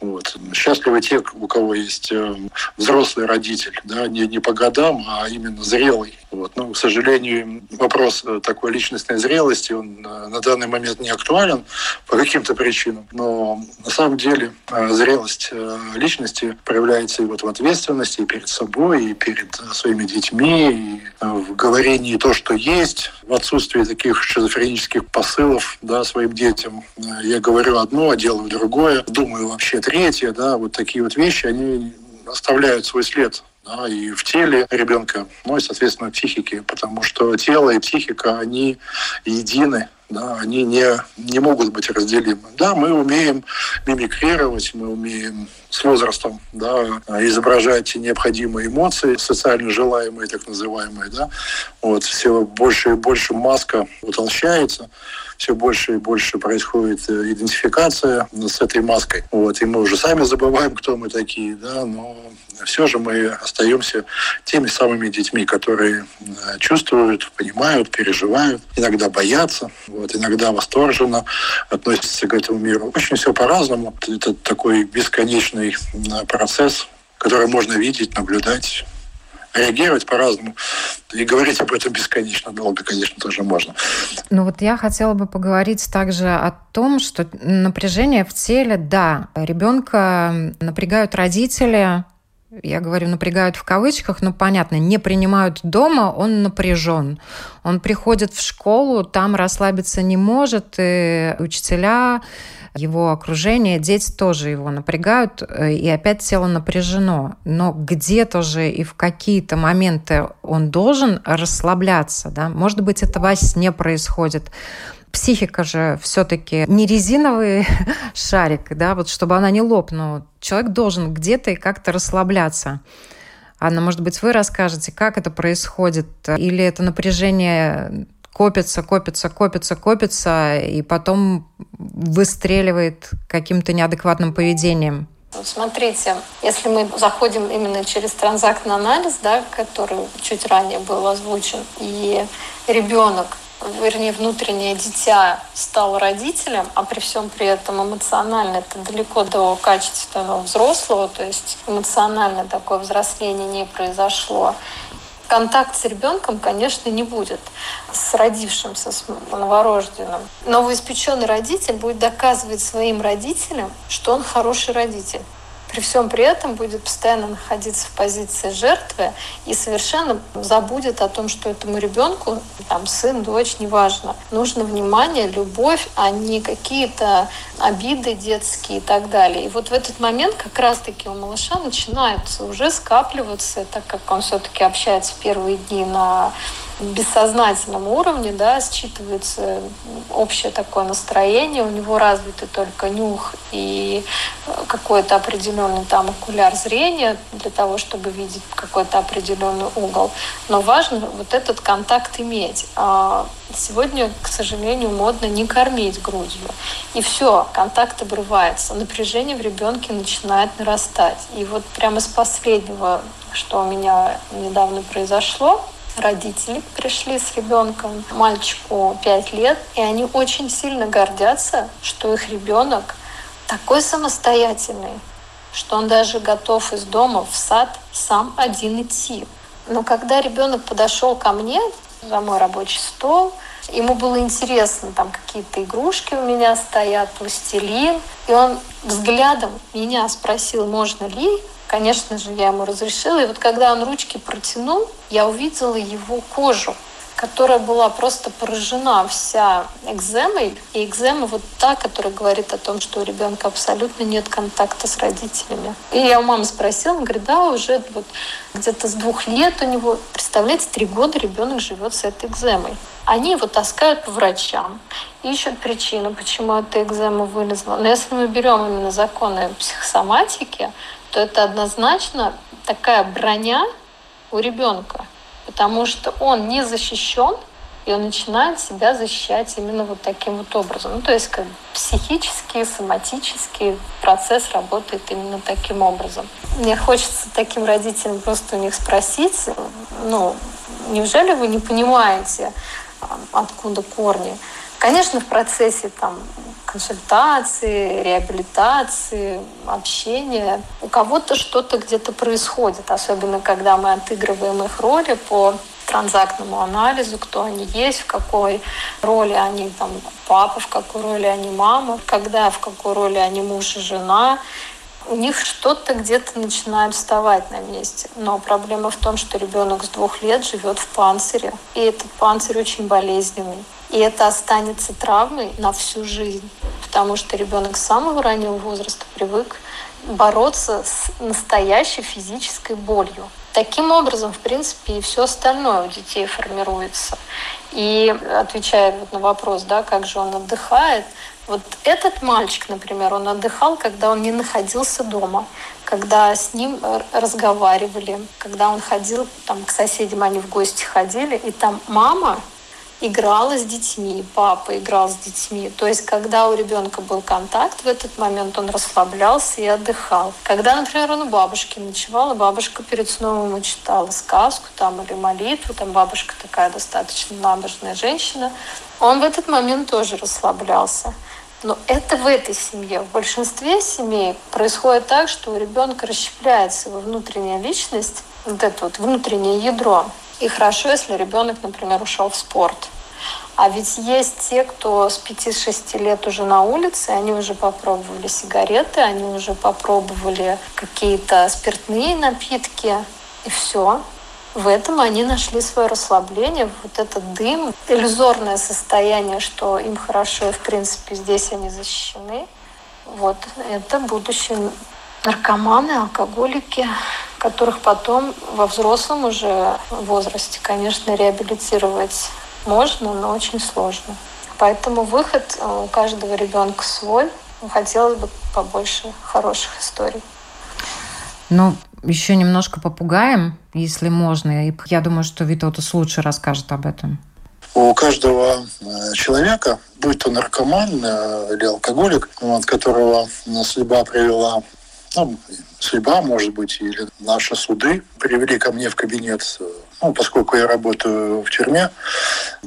Вот. 0.00 0.36
Счастливы 0.52 1.00
те, 1.00 1.22
у 1.34 1.46
кого 1.46 1.74
есть 1.74 2.12
э, 2.12 2.34
взрослый 2.76 3.26
родитель, 3.26 3.80
да, 3.84 4.06
не, 4.06 4.26
не 4.26 4.38
по 4.38 4.52
годам, 4.52 5.04
а 5.08 5.28
именно 5.28 5.62
зрелый. 5.62 6.18
Вот. 6.30 6.56
Но, 6.56 6.72
к 6.72 6.76
сожалению, 6.76 7.62
вопрос 7.70 8.22
э, 8.26 8.40
такой 8.42 8.72
личностной 8.72 9.16
зрелости, 9.18 9.72
он 9.72 10.04
э, 10.04 10.28
на 10.28 10.40
данный 10.40 10.66
момент 10.66 11.00
не 11.00 11.08
актуален 11.08 11.64
по 12.06 12.16
каким-то 12.16 12.54
причинам. 12.54 13.08
Но 13.12 13.64
на 13.82 13.90
самом 13.90 14.18
деле 14.18 14.52
зрелость 14.90 15.52
личности 15.94 16.56
проявляется 16.64 17.22
и 17.22 17.26
вот 17.26 17.42
в 17.42 17.48
ответственности 17.48 18.22
и 18.22 18.26
перед 18.26 18.48
собой, 18.48 19.06
и 19.06 19.14
перед 19.14 19.54
своими 19.72 20.04
детьми, 20.04 20.70
и 20.70 21.02
в 21.20 21.54
говорении 21.54 22.16
то, 22.16 22.34
что 22.34 22.54
есть, 22.54 23.10
в 23.22 23.32
отсутствии 23.32 23.84
таких 23.84 24.22
шизофренических 24.22 25.06
посылов 25.06 25.78
да, 25.80 26.04
своим 26.14 26.32
детям. 26.32 26.84
Я 27.24 27.40
говорю 27.40 27.78
одно, 27.78 28.10
а 28.10 28.16
делаю 28.16 28.48
другое, 28.48 29.02
думаю 29.08 29.48
вообще 29.48 29.80
третье, 29.80 30.30
да, 30.30 30.56
вот 30.56 30.70
такие 30.70 31.02
вот 31.02 31.16
вещи, 31.16 31.46
они 31.46 31.92
оставляют 32.24 32.86
свой 32.86 33.02
след 33.02 33.42
да, 33.64 33.88
и 33.88 34.10
в 34.10 34.22
теле 34.22 34.66
ребенка, 34.70 35.26
ну 35.44 35.56
и, 35.56 35.60
соответственно, 35.60 36.10
в 36.10 36.12
психике, 36.12 36.62
потому 36.62 37.02
что 37.02 37.34
тело 37.36 37.70
и 37.70 37.80
психика, 37.80 38.38
они 38.38 38.78
едины, 39.24 39.88
да, 40.10 40.38
они 40.40 40.62
не, 40.62 40.84
не 41.16 41.38
могут 41.38 41.72
быть 41.72 41.90
разделимы. 41.90 42.48
Да, 42.56 42.74
мы 42.74 42.92
умеем 42.92 43.44
мимикрировать, 43.86 44.72
мы 44.74 44.88
умеем 44.88 45.48
с 45.70 45.82
возрастом 45.82 46.40
да, 46.52 46.84
изображать 47.20 47.94
необходимые 47.96 48.68
эмоции, 48.68 49.16
социально 49.16 49.70
желаемые, 49.70 50.28
так 50.28 50.46
называемые. 50.46 51.10
Да. 51.10 51.30
Вот, 51.82 52.04
все 52.04 52.42
больше 52.42 52.90
и 52.90 52.94
больше 52.94 53.34
маска 53.34 53.86
утолщается 54.02 54.88
все 55.36 55.54
больше 55.54 55.94
и 55.94 55.96
больше 55.96 56.38
происходит 56.38 57.00
э, 57.08 57.32
идентификация 57.32 58.28
с 58.32 58.60
этой 58.60 58.80
маской. 58.82 59.24
Вот, 59.30 59.60
и 59.60 59.64
мы 59.64 59.80
уже 59.80 59.96
сами 59.96 60.22
забываем, 60.22 60.74
кто 60.74 60.96
мы 60.96 61.08
такие, 61.08 61.56
да, 61.56 61.84
но 61.84 62.16
все 62.64 62.86
же 62.86 62.98
мы 62.98 63.26
остаемся 63.28 64.04
теми 64.44 64.66
самыми 64.66 65.08
детьми, 65.08 65.44
которые 65.44 66.06
э, 66.20 66.58
чувствуют, 66.58 67.30
понимают, 67.32 67.90
переживают, 67.90 68.62
иногда 68.76 69.08
боятся, 69.10 69.70
вот, 69.94 70.14
иногда 70.14 70.52
восторженно 70.52 71.24
относятся 71.70 72.26
к 72.26 72.34
этому 72.34 72.58
миру. 72.58 72.92
Очень 72.94 73.16
все 73.16 73.32
по-разному. 73.32 73.94
Это 74.06 74.34
такой 74.34 74.84
бесконечный 74.84 75.76
процесс, 76.28 76.86
который 77.18 77.46
можно 77.46 77.74
видеть, 77.74 78.16
наблюдать 78.16 78.84
реагировать 79.54 80.04
по-разному. 80.04 80.56
И 81.12 81.24
говорить 81.24 81.60
об 81.60 81.72
этом 81.72 81.92
бесконечно 81.92 82.52
долго, 82.52 82.82
конечно, 82.82 83.16
тоже 83.20 83.42
можно. 83.44 83.74
Ну 84.30 84.44
вот 84.44 84.60
я 84.60 84.76
хотела 84.76 85.14
бы 85.14 85.26
поговорить 85.26 85.88
также 85.92 86.28
о 86.28 86.56
том, 86.72 86.98
что 86.98 87.26
напряжение 87.40 88.24
в 88.24 88.34
теле, 88.34 88.76
да, 88.76 89.28
ребенка 89.34 90.54
напрягают 90.60 91.14
родители, 91.14 92.04
я 92.62 92.80
говорю, 92.80 93.08
напрягают 93.08 93.56
в 93.56 93.64
кавычках, 93.64 94.22
но 94.22 94.32
понятно, 94.32 94.76
не 94.76 94.98
принимают 94.98 95.60
дома, 95.62 96.12
он 96.12 96.42
напряжен. 96.42 97.18
Он 97.62 97.80
приходит 97.80 98.32
в 98.32 98.40
школу, 98.40 99.04
там 99.04 99.34
расслабиться 99.34 100.02
не 100.02 100.16
может, 100.16 100.74
и 100.78 101.34
учителя 101.38 102.20
его 102.76 103.12
окружение, 103.12 103.78
дети 103.78 104.10
тоже 104.10 104.50
его 104.50 104.70
напрягают, 104.70 105.42
э, 105.48 105.74
и 105.74 105.88
опять 105.88 106.22
тело 106.22 106.48
напряжено. 106.48 107.36
Но 107.44 107.72
где-то 107.72 108.42
же 108.42 108.68
и 108.68 108.82
в 108.82 108.94
какие-то 108.94 109.56
моменты 109.56 110.28
он 110.42 110.70
должен 110.70 111.20
расслабляться. 111.24 112.30
Да? 112.30 112.48
Может 112.48 112.80
быть, 112.80 113.02
это 113.04 113.20
во 113.20 113.36
сне 113.36 113.70
происходит. 113.70 114.50
Психика 115.14 115.62
же 115.62 115.96
все-таки 116.02 116.64
не 116.66 116.86
резиновый 116.86 117.68
шарик, 118.14 118.76
да, 118.76 118.96
вот 118.96 119.08
чтобы 119.08 119.36
она 119.36 119.48
не 119.52 119.62
лопнула. 119.62 120.26
Человек 120.40 120.72
должен 120.72 121.14
где-то 121.14 121.52
и 121.52 121.56
как-то 121.56 121.92
расслабляться. 121.92 122.80
Анна, 123.60 123.80
может 123.80 124.00
быть, 124.00 124.20
вы 124.22 124.32
расскажете, 124.32 124.90
как 124.90 125.16
это 125.16 125.30
происходит? 125.30 126.08
Или 126.36 126.64
это 126.64 126.82
напряжение 126.82 128.08
копится, 128.32 128.82
копится, 128.82 129.28
копится, 129.28 129.76
копится, 129.76 130.56
и 130.56 130.82
потом 130.82 131.48
выстреливает 131.78 133.08
каким-то 133.28 133.72
неадекватным 133.72 134.34
поведением. 134.34 135.06
Смотрите, 135.44 136.16
если 136.42 136.68
мы 136.68 136.88
заходим 136.98 137.48
именно 137.48 137.84
через 137.84 138.10
транзактный 138.10 138.74
анализ, 138.74 139.20
да, 139.22 139.44
который 139.52 139.98
чуть 140.20 140.44
ранее 140.46 140.80
был 140.80 141.06
озвучен, 141.06 141.60
и 141.78 142.26
ребенок 142.66 143.28
вернее, 143.82 144.12
внутреннее 144.12 144.74
дитя 144.74 145.40
стал 145.54 145.98
родителем, 145.98 146.66
а 146.74 146.84
при 146.84 147.00
всем 147.00 147.28
при 147.28 147.46
этом 147.46 147.82
эмоционально 147.82 148.58
это 148.58 148.78
далеко 148.78 149.24
до 149.24 149.56
качественного 149.56 150.42
взрослого, 150.42 151.08
то 151.08 151.24
есть 151.24 151.58
эмоционально 151.66 152.44
такое 152.44 152.78
взросление 152.78 153.46
не 153.48 153.64
произошло 153.64 154.54
контакт 155.28 155.74
с 155.76 155.84
ребенком, 155.84 156.38
конечно, 156.38 156.90
не 156.90 157.02
будет 157.02 157.40
с 157.92 158.14
родившимся, 158.14 158.92
с 158.92 159.04
новорожденным. 159.30 160.20
Новоиспеченный 160.46 161.26
родитель 161.26 161.74
будет 161.74 161.98
доказывать 161.98 162.60
своим 162.60 163.00
родителям, 163.00 163.72
что 163.88 164.14
он 164.14 164.22
хороший 164.22 164.74
родитель 164.74 165.22
при 165.74 165.80
всем 165.80 166.08
при 166.08 166.22
этом 166.22 166.54
будет 166.54 166.84
постоянно 166.84 167.26
находиться 167.26 167.88
в 167.88 167.90
позиции 167.90 168.50
жертвы 168.50 169.10
и 169.44 169.54
совершенно 169.54 170.20
забудет 170.34 171.02
о 171.02 171.08
том, 171.08 171.28
что 171.28 171.50
этому 171.50 171.78
ребенку, 171.78 172.40
там, 172.68 172.86
сын, 172.86 173.24
дочь, 173.24 173.56
неважно, 173.58 174.14
нужно 174.30 174.62
внимание, 174.62 175.26
любовь, 175.26 175.88
а 175.96 176.10
не 176.10 176.40
какие-то 176.40 177.28
обиды 177.58 178.14
детские 178.14 178.78
и 178.78 178.80
так 178.80 179.10
далее. 179.10 179.46
И 179.46 179.48
вот 179.48 179.70
в 179.70 179.72
этот 179.72 179.98
момент 179.98 180.36
как 180.36 180.56
раз-таки 180.60 181.08
у 181.08 181.14
малыша 181.14 181.58
начинается 181.58 182.44
уже 182.44 182.70
скапливаться, 182.70 183.64
так 183.64 183.84
как 183.88 184.08
он 184.12 184.22
все-таки 184.22 184.62
общается 184.62 185.14
первые 185.20 185.56
дни 185.56 185.84
на 185.84 186.32
бессознательном 186.80 187.86
уровне, 187.86 188.32
да, 188.32 188.58
считывается 188.58 189.62
общее 190.10 190.50
такое 190.50 190.84
настроение, 190.84 191.62
у 191.62 191.70
него 191.70 191.98
развиты 191.98 192.46
только 192.46 192.88
нюх 192.88 193.34
и 193.52 194.04
э, 194.46 194.64
какой-то 194.66 195.16
определенный 195.16 195.84
там 195.84 196.10
окуляр 196.10 196.54
зрения 196.56 197.16
для 197.32 197.50
того, 197.50 197.78
чтобы 197.78 198.10
видеть 198.10 198.42
какой-то 198.54 198.98
определенный 198.98 199.68
угол. 199.76 200.10
Но 200.48 200.60
важно 200.60 201.00
вот 201.00 201.32
этот 201.32 201.60
контакт 201.60 202.18
иметь. 202.18 202.66
А 202.74 203.26
сегодня, 203.54 204.10
к 204.22 204.28
сожалению, 204.28 204.90
модно 204.90 205.26
не 205.26 205.46
кормить 205.46 206.02
грудью. 206.02 206.48
И 206.94 207.02
все, 207.02 207.46
контакт 207.52 208.02
обрывается, 208.02 208.74
напряжение 208.74 209.36
в 209.36 209.40
ребенке 209.40 209.92
начинает 209.92 210.50
нарастать. 210.58 211.18
И 211.36 211.44
вот 211.44 211.64
прямо 211.76 212.00
с 212.00 212.06
последнего, 212.06 213.02
что 213.32 213.62
у 213.62 213.66
меня 213.66 214.18
недавно 214.32 214.82
произошло, 214.82 215.64
родители 215.96 216.62
пришли 216.76 217.18
с 217.18 217.34
ребенком, 217.36 218.04
мальчику 218.10 218.98
5 219.02 219.32
лет, 219.32 219.58
и 219.74 219.80
они 219.80 220.06
очень 220.12 220.50
сильно 220.50 220.86
гордятся, 220.86 221.68
что 221.82 222.12
их 222.12 222.28
ребенок 222.28 222.96
такой 223.46 223.82
самостоятельный, 223.82 224.98
что 225.52 225.76
он 225.76 225.88
даже 225.88 226.20
готов 226.20 226.72
из 226.72 226.84
дома 226.84 227.24
в 227.24 227.36
сад 227.36 227.78
сам 227.92 228.34
один 228.36 228.82
идти. 228.82 229.26
Но 229.68 229.82
когда 229.82 230.20
ребенок 230.20 230.64
подошел 230.64 231.16
ко 231.16 231.32
мне 231.32 231.60
за 232.02 232.20
мой 232.20 232.38
рабочий 232.38 232.80
стол, 232.80 233.32
ему 233.72 233.94
было 233.94 234.18
интересно, 234.18 234.92
там 234.92 235.10
какие-то 235.10 235.62
игрушки 235.62 236.14
у 236.14 236.22
меня 236.22 236.54
стоят, 236.56 237.10
пластилин, 237.12 238.00
и 238.26 238.32
он 238.32 238.58
взглядом 238.82 239.50
меня 239.72 240.08
спросил, 240.08 240.66
можно 240.66 241.06
ли 241.06 241.30
Конечно 241.74 242.18
же, 242.18 242.30
я 242.34 242.46
ему 242.46 242.64
разрешила. 242.64 243.20
И 243.20 243.26
вот 243.26 243.40
когда 243.40 243.72
он 243.72 243.82
ручки 243.82 244.16
протянул, 244.16 244.88
я 245.10 245.26
увидела 245.26 245.74
его 245.74 246.20
кожу 246.20 246.72
которая 247.16 247.58
была 247.58 247.88
просто 247.88 248.28
поражена 248.28 249.06
вся 249.08 249.66
экземой. 249.86 250.54
И 250.72 250.84
экзема 250.84 251.26
вот 251.26 251.42
та, 251.58 251.74
которая 251.76 252.12
говорит 252.12 252.52
о 252.52 252.58
том, 252.58 252.80
что 252.80 253.00
у 253.00 253.04
ребенка 253.04 253.48
абсолютно 253.48 254.02
нет 254.02 254.28
контакта 254.28 254.86
с 254.86 254.98
родителями. 254.98 255.74
И 255.92 255.98
я 255.98 256.20
у 256.20 256.22
мамы 256.22 256.44
спросила, 256.44 256.96
она 256.96 257.04
говорит, 257.04 257.24
да, 257.24 257.44
уже 257.46 257.82
вот 257.94 258.04
где-то 258.52 258.88
с 258.88 258.94
двух 258.94 259.26
лет 259.26 259.54
у 259.62 259.64
него, 259.64 259.98
представляете, 260.12 260.66
три 260.70 260.86
года 260.86 261.18
ребенок 261.18 261.60
живет 261.60 261.94
с 261.94 262.04
этой 262.04 262.28
экземой. 262.28 262.76
Они 263.06 263.32
его 263.32 263.46
таскают 263.46 264.04
по 264.04 264.10
врачам, 264.10 264.80
ищут 265.22 265.58
причину, 265.58 266.14
почему 266.14 266.54
эта 266.54 266.82
экзема 266.82 267.26
вылезла. 267.26 267.76
Но 267.76 267.88
если 267.88 268.14
мы 268.14 268.26
берем 268.26 268.66
именно 268.66 268.90
законы 268.90 269.50
психосоматики, 269.58 270.70
то 271.14 271.20
это 271.20 271.44
однозначно 271.44 272.34
такая 272.66 273.04
броня 273.04 273.64
у 274.30 274.38
ребенка 274.38 275.06
потому 275.46 275.86
что 275.86 276.14
он 276.20 276.48
не 276.48 276.64
защищен, 276.64 277.36
и 277.86 277.92
он 277.92 278.04
начинает 278.04 278.58
себя 278.58 278.94
защищать 278.94 279.54
именно 279.58 279.84
вот 279.84 280.00
таким 280.00 280.38
вот 280.38 280.54
образом. 280.56 280.92
Ну, 280.94 281.02
то 281.02 281.12
есть 281.12 281.28
как 281.28 281.44
психический, 281.74 282.64
соматический 282.64 283.78
процесс 284.00 284.50
работает 284.52 285.02
именно 285.10 285.38
таким 285.44 285.82
образом. 285.82 286.26
Мне 286.58 286.76
хочется 286.76 287.28
таким 287.34 287.64
родителям 287.64 288.20
просто 288.20 288.56
у 288.56 288.58
них 288.58 288.74
спросить, 288.74 289.50
ну, 290.04 290.34
неужели 290.88 291.34
вы 291.34 291.48
не 291.48 291.58
понимаете, 291.58 292.52
а, 293.02 293.18
откуда 293.32 293.82
корни? 293.82 294.34
Конечно, 294.84 295.18
в 295.18 295.24
процессе 295.24 295.88
там, 295.88 296.14
консультации, 296.66 298.02
реабилитации, 298.02 299.40
общения 299.64 300.60
у 300.82 300.88
кого-то 300.88 301.36
что-то 301.36 301.78
где-то 301.78 302.12
происходит, 302.12 302.90
особенно 302.90 303.40
когда 303.40 303.78
мы 303.78 303.94
отыгрываем 303.94 304.62
их 304.62 304.80
роли 304.80 305.14
по 305.30 305.54
транзактному 305.86 306.60
анализу, 306.60 307.16
кто 307.16 307.44
они 307.44 307.64
есть, 307.64 308.00
в 308.00 308.04
какой 308.04 308.60
роли 309.00 309.32
они 309.32 309.70
там 309.70 309.90
папа, 310.28 310.60
в 310.60 310.68
какой 310.68 311.00
роли 311.00 311.24
они 311.24 311.48
мама, 311.48 311.98
когда 312.04 312.50
в 312.50 312.58
какой 312.58 312.92
роли 312.92 313.16
они 313.16 313.40
муж 313.40 313.78
и 313.78 313.80
жена. 313.80 314.38
У 315.08 315.16
них 315.16 315.40
что-то 315.40 315.94
где-то 315.94 316.38
начинает 316.38 316.94
вставать 316.94 317.50
на 317.50 317.60
месте. 317.60 318.10
Но 318.16 318.38
проблема 318.38 318.90
в 318.90 318.96
том, 318.96 319.16
что 319.16 319.38
ребенок 319.38 319.82
с 319.82 319.88
двух 319.88 320.20
лет 320.20 320.44
живет 320.44 320.78
в 320.78 320.86
панцире. 320.88 321.54
И 321.72 321.80
этот 321.80 322.10
панцирь 322.12 322.58
очень 322.58 322.86
болезненный. 322.86 323.64
И 323.90 323.98
это 323.98 324.26
останется 324.26 324.92
травмой 324.92 325.52
на 325.58 325.72
всю 325.72 326.04
жизнь, 326.04 326.48
потому 326.82 327.16
что 327.16 327.36
ребенок 327.36 327.76
с 327.76 327.82
самого 327.82 328.22
раннего 328.22 328.56
возраста 328.56 329.04
привык 329.14 329.56
бороться 330.06 330.82
с 330.84 331.10
настоящей 331.20 332.02
физической 332.02 332.76
болью. 332.76 333.28
Таким 333.52 333.92
образом, 333.92 334.32
в 334.32 334.38
принципе, 334.38 334.98
и 334.98 335.00
все 335.00 335.22
остальное 335.22 335.84
у 335.84 335.88
детей 335.88 336.26
формируется. 336.26 337.16
И 337.72 338.14
отвечая 338.36 338.98
вот 338.98 339.12
на 339.12 339.20
вопрос, 339.20 339.62
да, 339.62 339.82
как 339.82 340.06
же 340.06 340.18
он 340.18 340.34
отдыхает, 340.34 341.04
вот 341.46 341.60
этот 341.84 342.22
мальчик, 342.22 342.68
например, 342.68 343.14
он 343.14 343.28
отдыхал, 343.28 343.76
когда 343.76 344.10
он 344.10 344.22
не 344.22 344.32
находился 344.32 345.04
дома, 345.04 345.46
когда 345.84 346.34
с 346.34 346.54
ним 346.54 346.80
разговаривали, 347.12 348.26
когда 348.38 348.70
он 348.70 348.80
ходил 348.80 349.28
там, 349.46 349.64
к 349.64 349.70
соседям, 349.70 350.22
они 350.22 350.38
в 350.40 350.48
гости 350.48 350.84
ходили, 350.84 351.36
и 351.36 351.52
там 351.52 351.80
мама 351.86 352.40
играла 353.06 353.58
с 353.58 353.64
детьми, 353.64 354.24
папа 354.34 354.76
играл 354.78 355.08
с 355.08 355.16
детьми. 355.16 355.70
То 355.70 355.86
есть, 355.86 356.04
когда 356.04 356.48
у 356.48 356.54
ребенка 356.54 357.00
был 357.00 357.20
контакт, 357.20 357.82
в 357.84 357.86
этот 357.86 358.16
момент 358.18 358.58
он 358.58 358.70
расслаблялся 358.70 359.60
и 359.60 359.66
отдыхал. 359.66 360.32
Когда, 360.42 360.76
например, 360.76 361.10
он 361.12 361.22
у 361.22 361.26
бабушки 361.26 361.78
ночевал, 361.78 362.32
и 362.32 362.36
бабушка 362.36 362.82
перед 362.82 363.08
сном 363.08 363.48
ему 363.48 363.60
читала 363.60 364.10
сказку 364.10 364.66
там, 364.76 365.02
или 365.02 365.14
молитву, 365.14 365.74
там 365.74 365.92
бабушка 365.92 366.34
такая 366.40 366.70
достаточно 366.70 367.36
набожная 367.36 367.94
женщина, 367.94 368.52
он 369.00 369.20
в 369.20 369.24
этот 369.24 369.48
момент 369.48 369.90
тоже 369.90 370.16
расслаблялся. 370.16 371.12
Но 371.62 371.78
это 371.86 372.16
в 372.16 372.26
этой 372.26 372.54
семье. 372.54 373.00
В 373.00 373.10
большинстве 373.10 373.80
семей 373.80 374.36
происходит 374.50 375.06
так, 375.06 375.28
что 375.30 375.52
у 375.52 375.56
ребенка 375.56 376.06
расщепляется 376.06 376.90
его 376.90 377.00
внутренняя 377.00 377.58
личность, 377.58 378.22
вот 378.44 378.62
это 378.62 378.84
вот 378.84 378.98
внутреннее 378.98 379.58
ядро. 379.58 380.04
И 380.40 380.48
хорошо, 380.48 380.90
если 380.90 381.16
ребенок, 381.16 381.56
например, 381.62 382.02
ушел 382.02 382.28
в 382.28 382.36
спорт. 382.36 382.88
А 383.56 383.68
ведь 383.68 383.98
есть 383.98 384.48
те, 384.50 384.64
кто 384.64 385.08
с 385.08 385.22
5-6 385.24 385.98
лет 385.98 386.26
уже 386.26 386.44
на 386.44 386.62
улице, 386.62 387.10
они 387.10 387.32
уже 387.32 387.54
попробовали 387.54 388.26
сигареты, 388.26 389.00
они 389.00 389.22
уже 389.22 389.54
попробовали 389.54 390.58
какие-то 390.74 391.48
спиртные 391.48 392.16
напитки, 392.16 392.96
и 393.44 393.50
все. 393.50 394.00
В 394.54 394.66
этом 394.66 394.98
они 395.00 395.22
нашли 395.22 395.60
свое 395.60 395.88
расслабление, 395.88 396.68
вот 396.82 396.98
этот 396.98 397.34
дым, 397.34 397.72
иллюзорное 397.88 398.56
состояние, 398.56 399.38
что 399.38 399.78
им 399.78 399.96
хорошо, 399.96 400.48
и 400.48 400.52
в 400.52 400.58
принципе 400.58 401.14
здесь 401.14 401.52
они 401.52 401.70
защищены. 401.70 402.46
Вот 403.04 403.36
это 403.70 404.00
будущее 404.00 404.58
наркоманы, 405.24 405.92
алкоголики, 405.92 406.88
которых 407.38 407.80
потом 407.80 408.34
во 408.54 408.66
взрослом 408.66 409.24
уже 409.24 409.76
возрасте, 409.90 410.58
конечно, 410.62 411.14
реабилитировать 411.14 412.30
можно, 412.66 413.12
но 413.12 413.30
очень 413.30 413.60
сложно. 413.60 414.14
Поэтому 414.58 415.02
выход 415.02 415.58
у 415.60 415.86
каждого 415.88 416.34
ребенка 416.34 416.84
свой. 416.84 417.28
Хотелось 417.70 418.18
бы 418.18 418.28
побольше 418.54 419.12
хороших 419.22 419.70
историй. 419.80 420.20
Ну, 421.50 421.74
еще 422.02 422.36
немножко 422.36 422.80
попугаем, 422.80 423.56
если 423.72 424.08
можно. 424.08 424.68
И 424.68 424.74
я 424.86 425.00
думаю, 425.00 425.24
что 425.24 425.44
Витаутас 425.44 425.94
лучше 425.94 426.22
расскажет 426.22 426.70
об 426.72 426.86
этом. 426.86 427.18
У 427.74 427.92
каждого 427.94 428.64
э, 428.80 429.12
человека, 429.14 429.80
будь 430.00 430.20
то 430.20 430.30
наркоман 430.30 431.00
э, 431.02 431.54
или 431.54 431.64
алкоголик, 431.64 432.28
от 432.40 432.64
которого 432.66 433.26
судьба 433.64 434.04
привела 434.04 434.62
ну, 435.16 435.36
судьба, 435.78 436.22
может 436.22 436.52
быть, 436.54 436.78
или 436.80 437.06
наши 437.20 437.54
суды 437.54 438.02
привели 438.18 438.58
ко 438.58 438.72
мне 438.72 438.88
в 438.88 438.96
кабинет, 438.96 439.58
ну, 440.02 440.12
поскольку 440.12 440.56
я 440.56 440.66
работаю 440.66 441.42
в 441.42 441.50
тюрьме, 441.50 441.90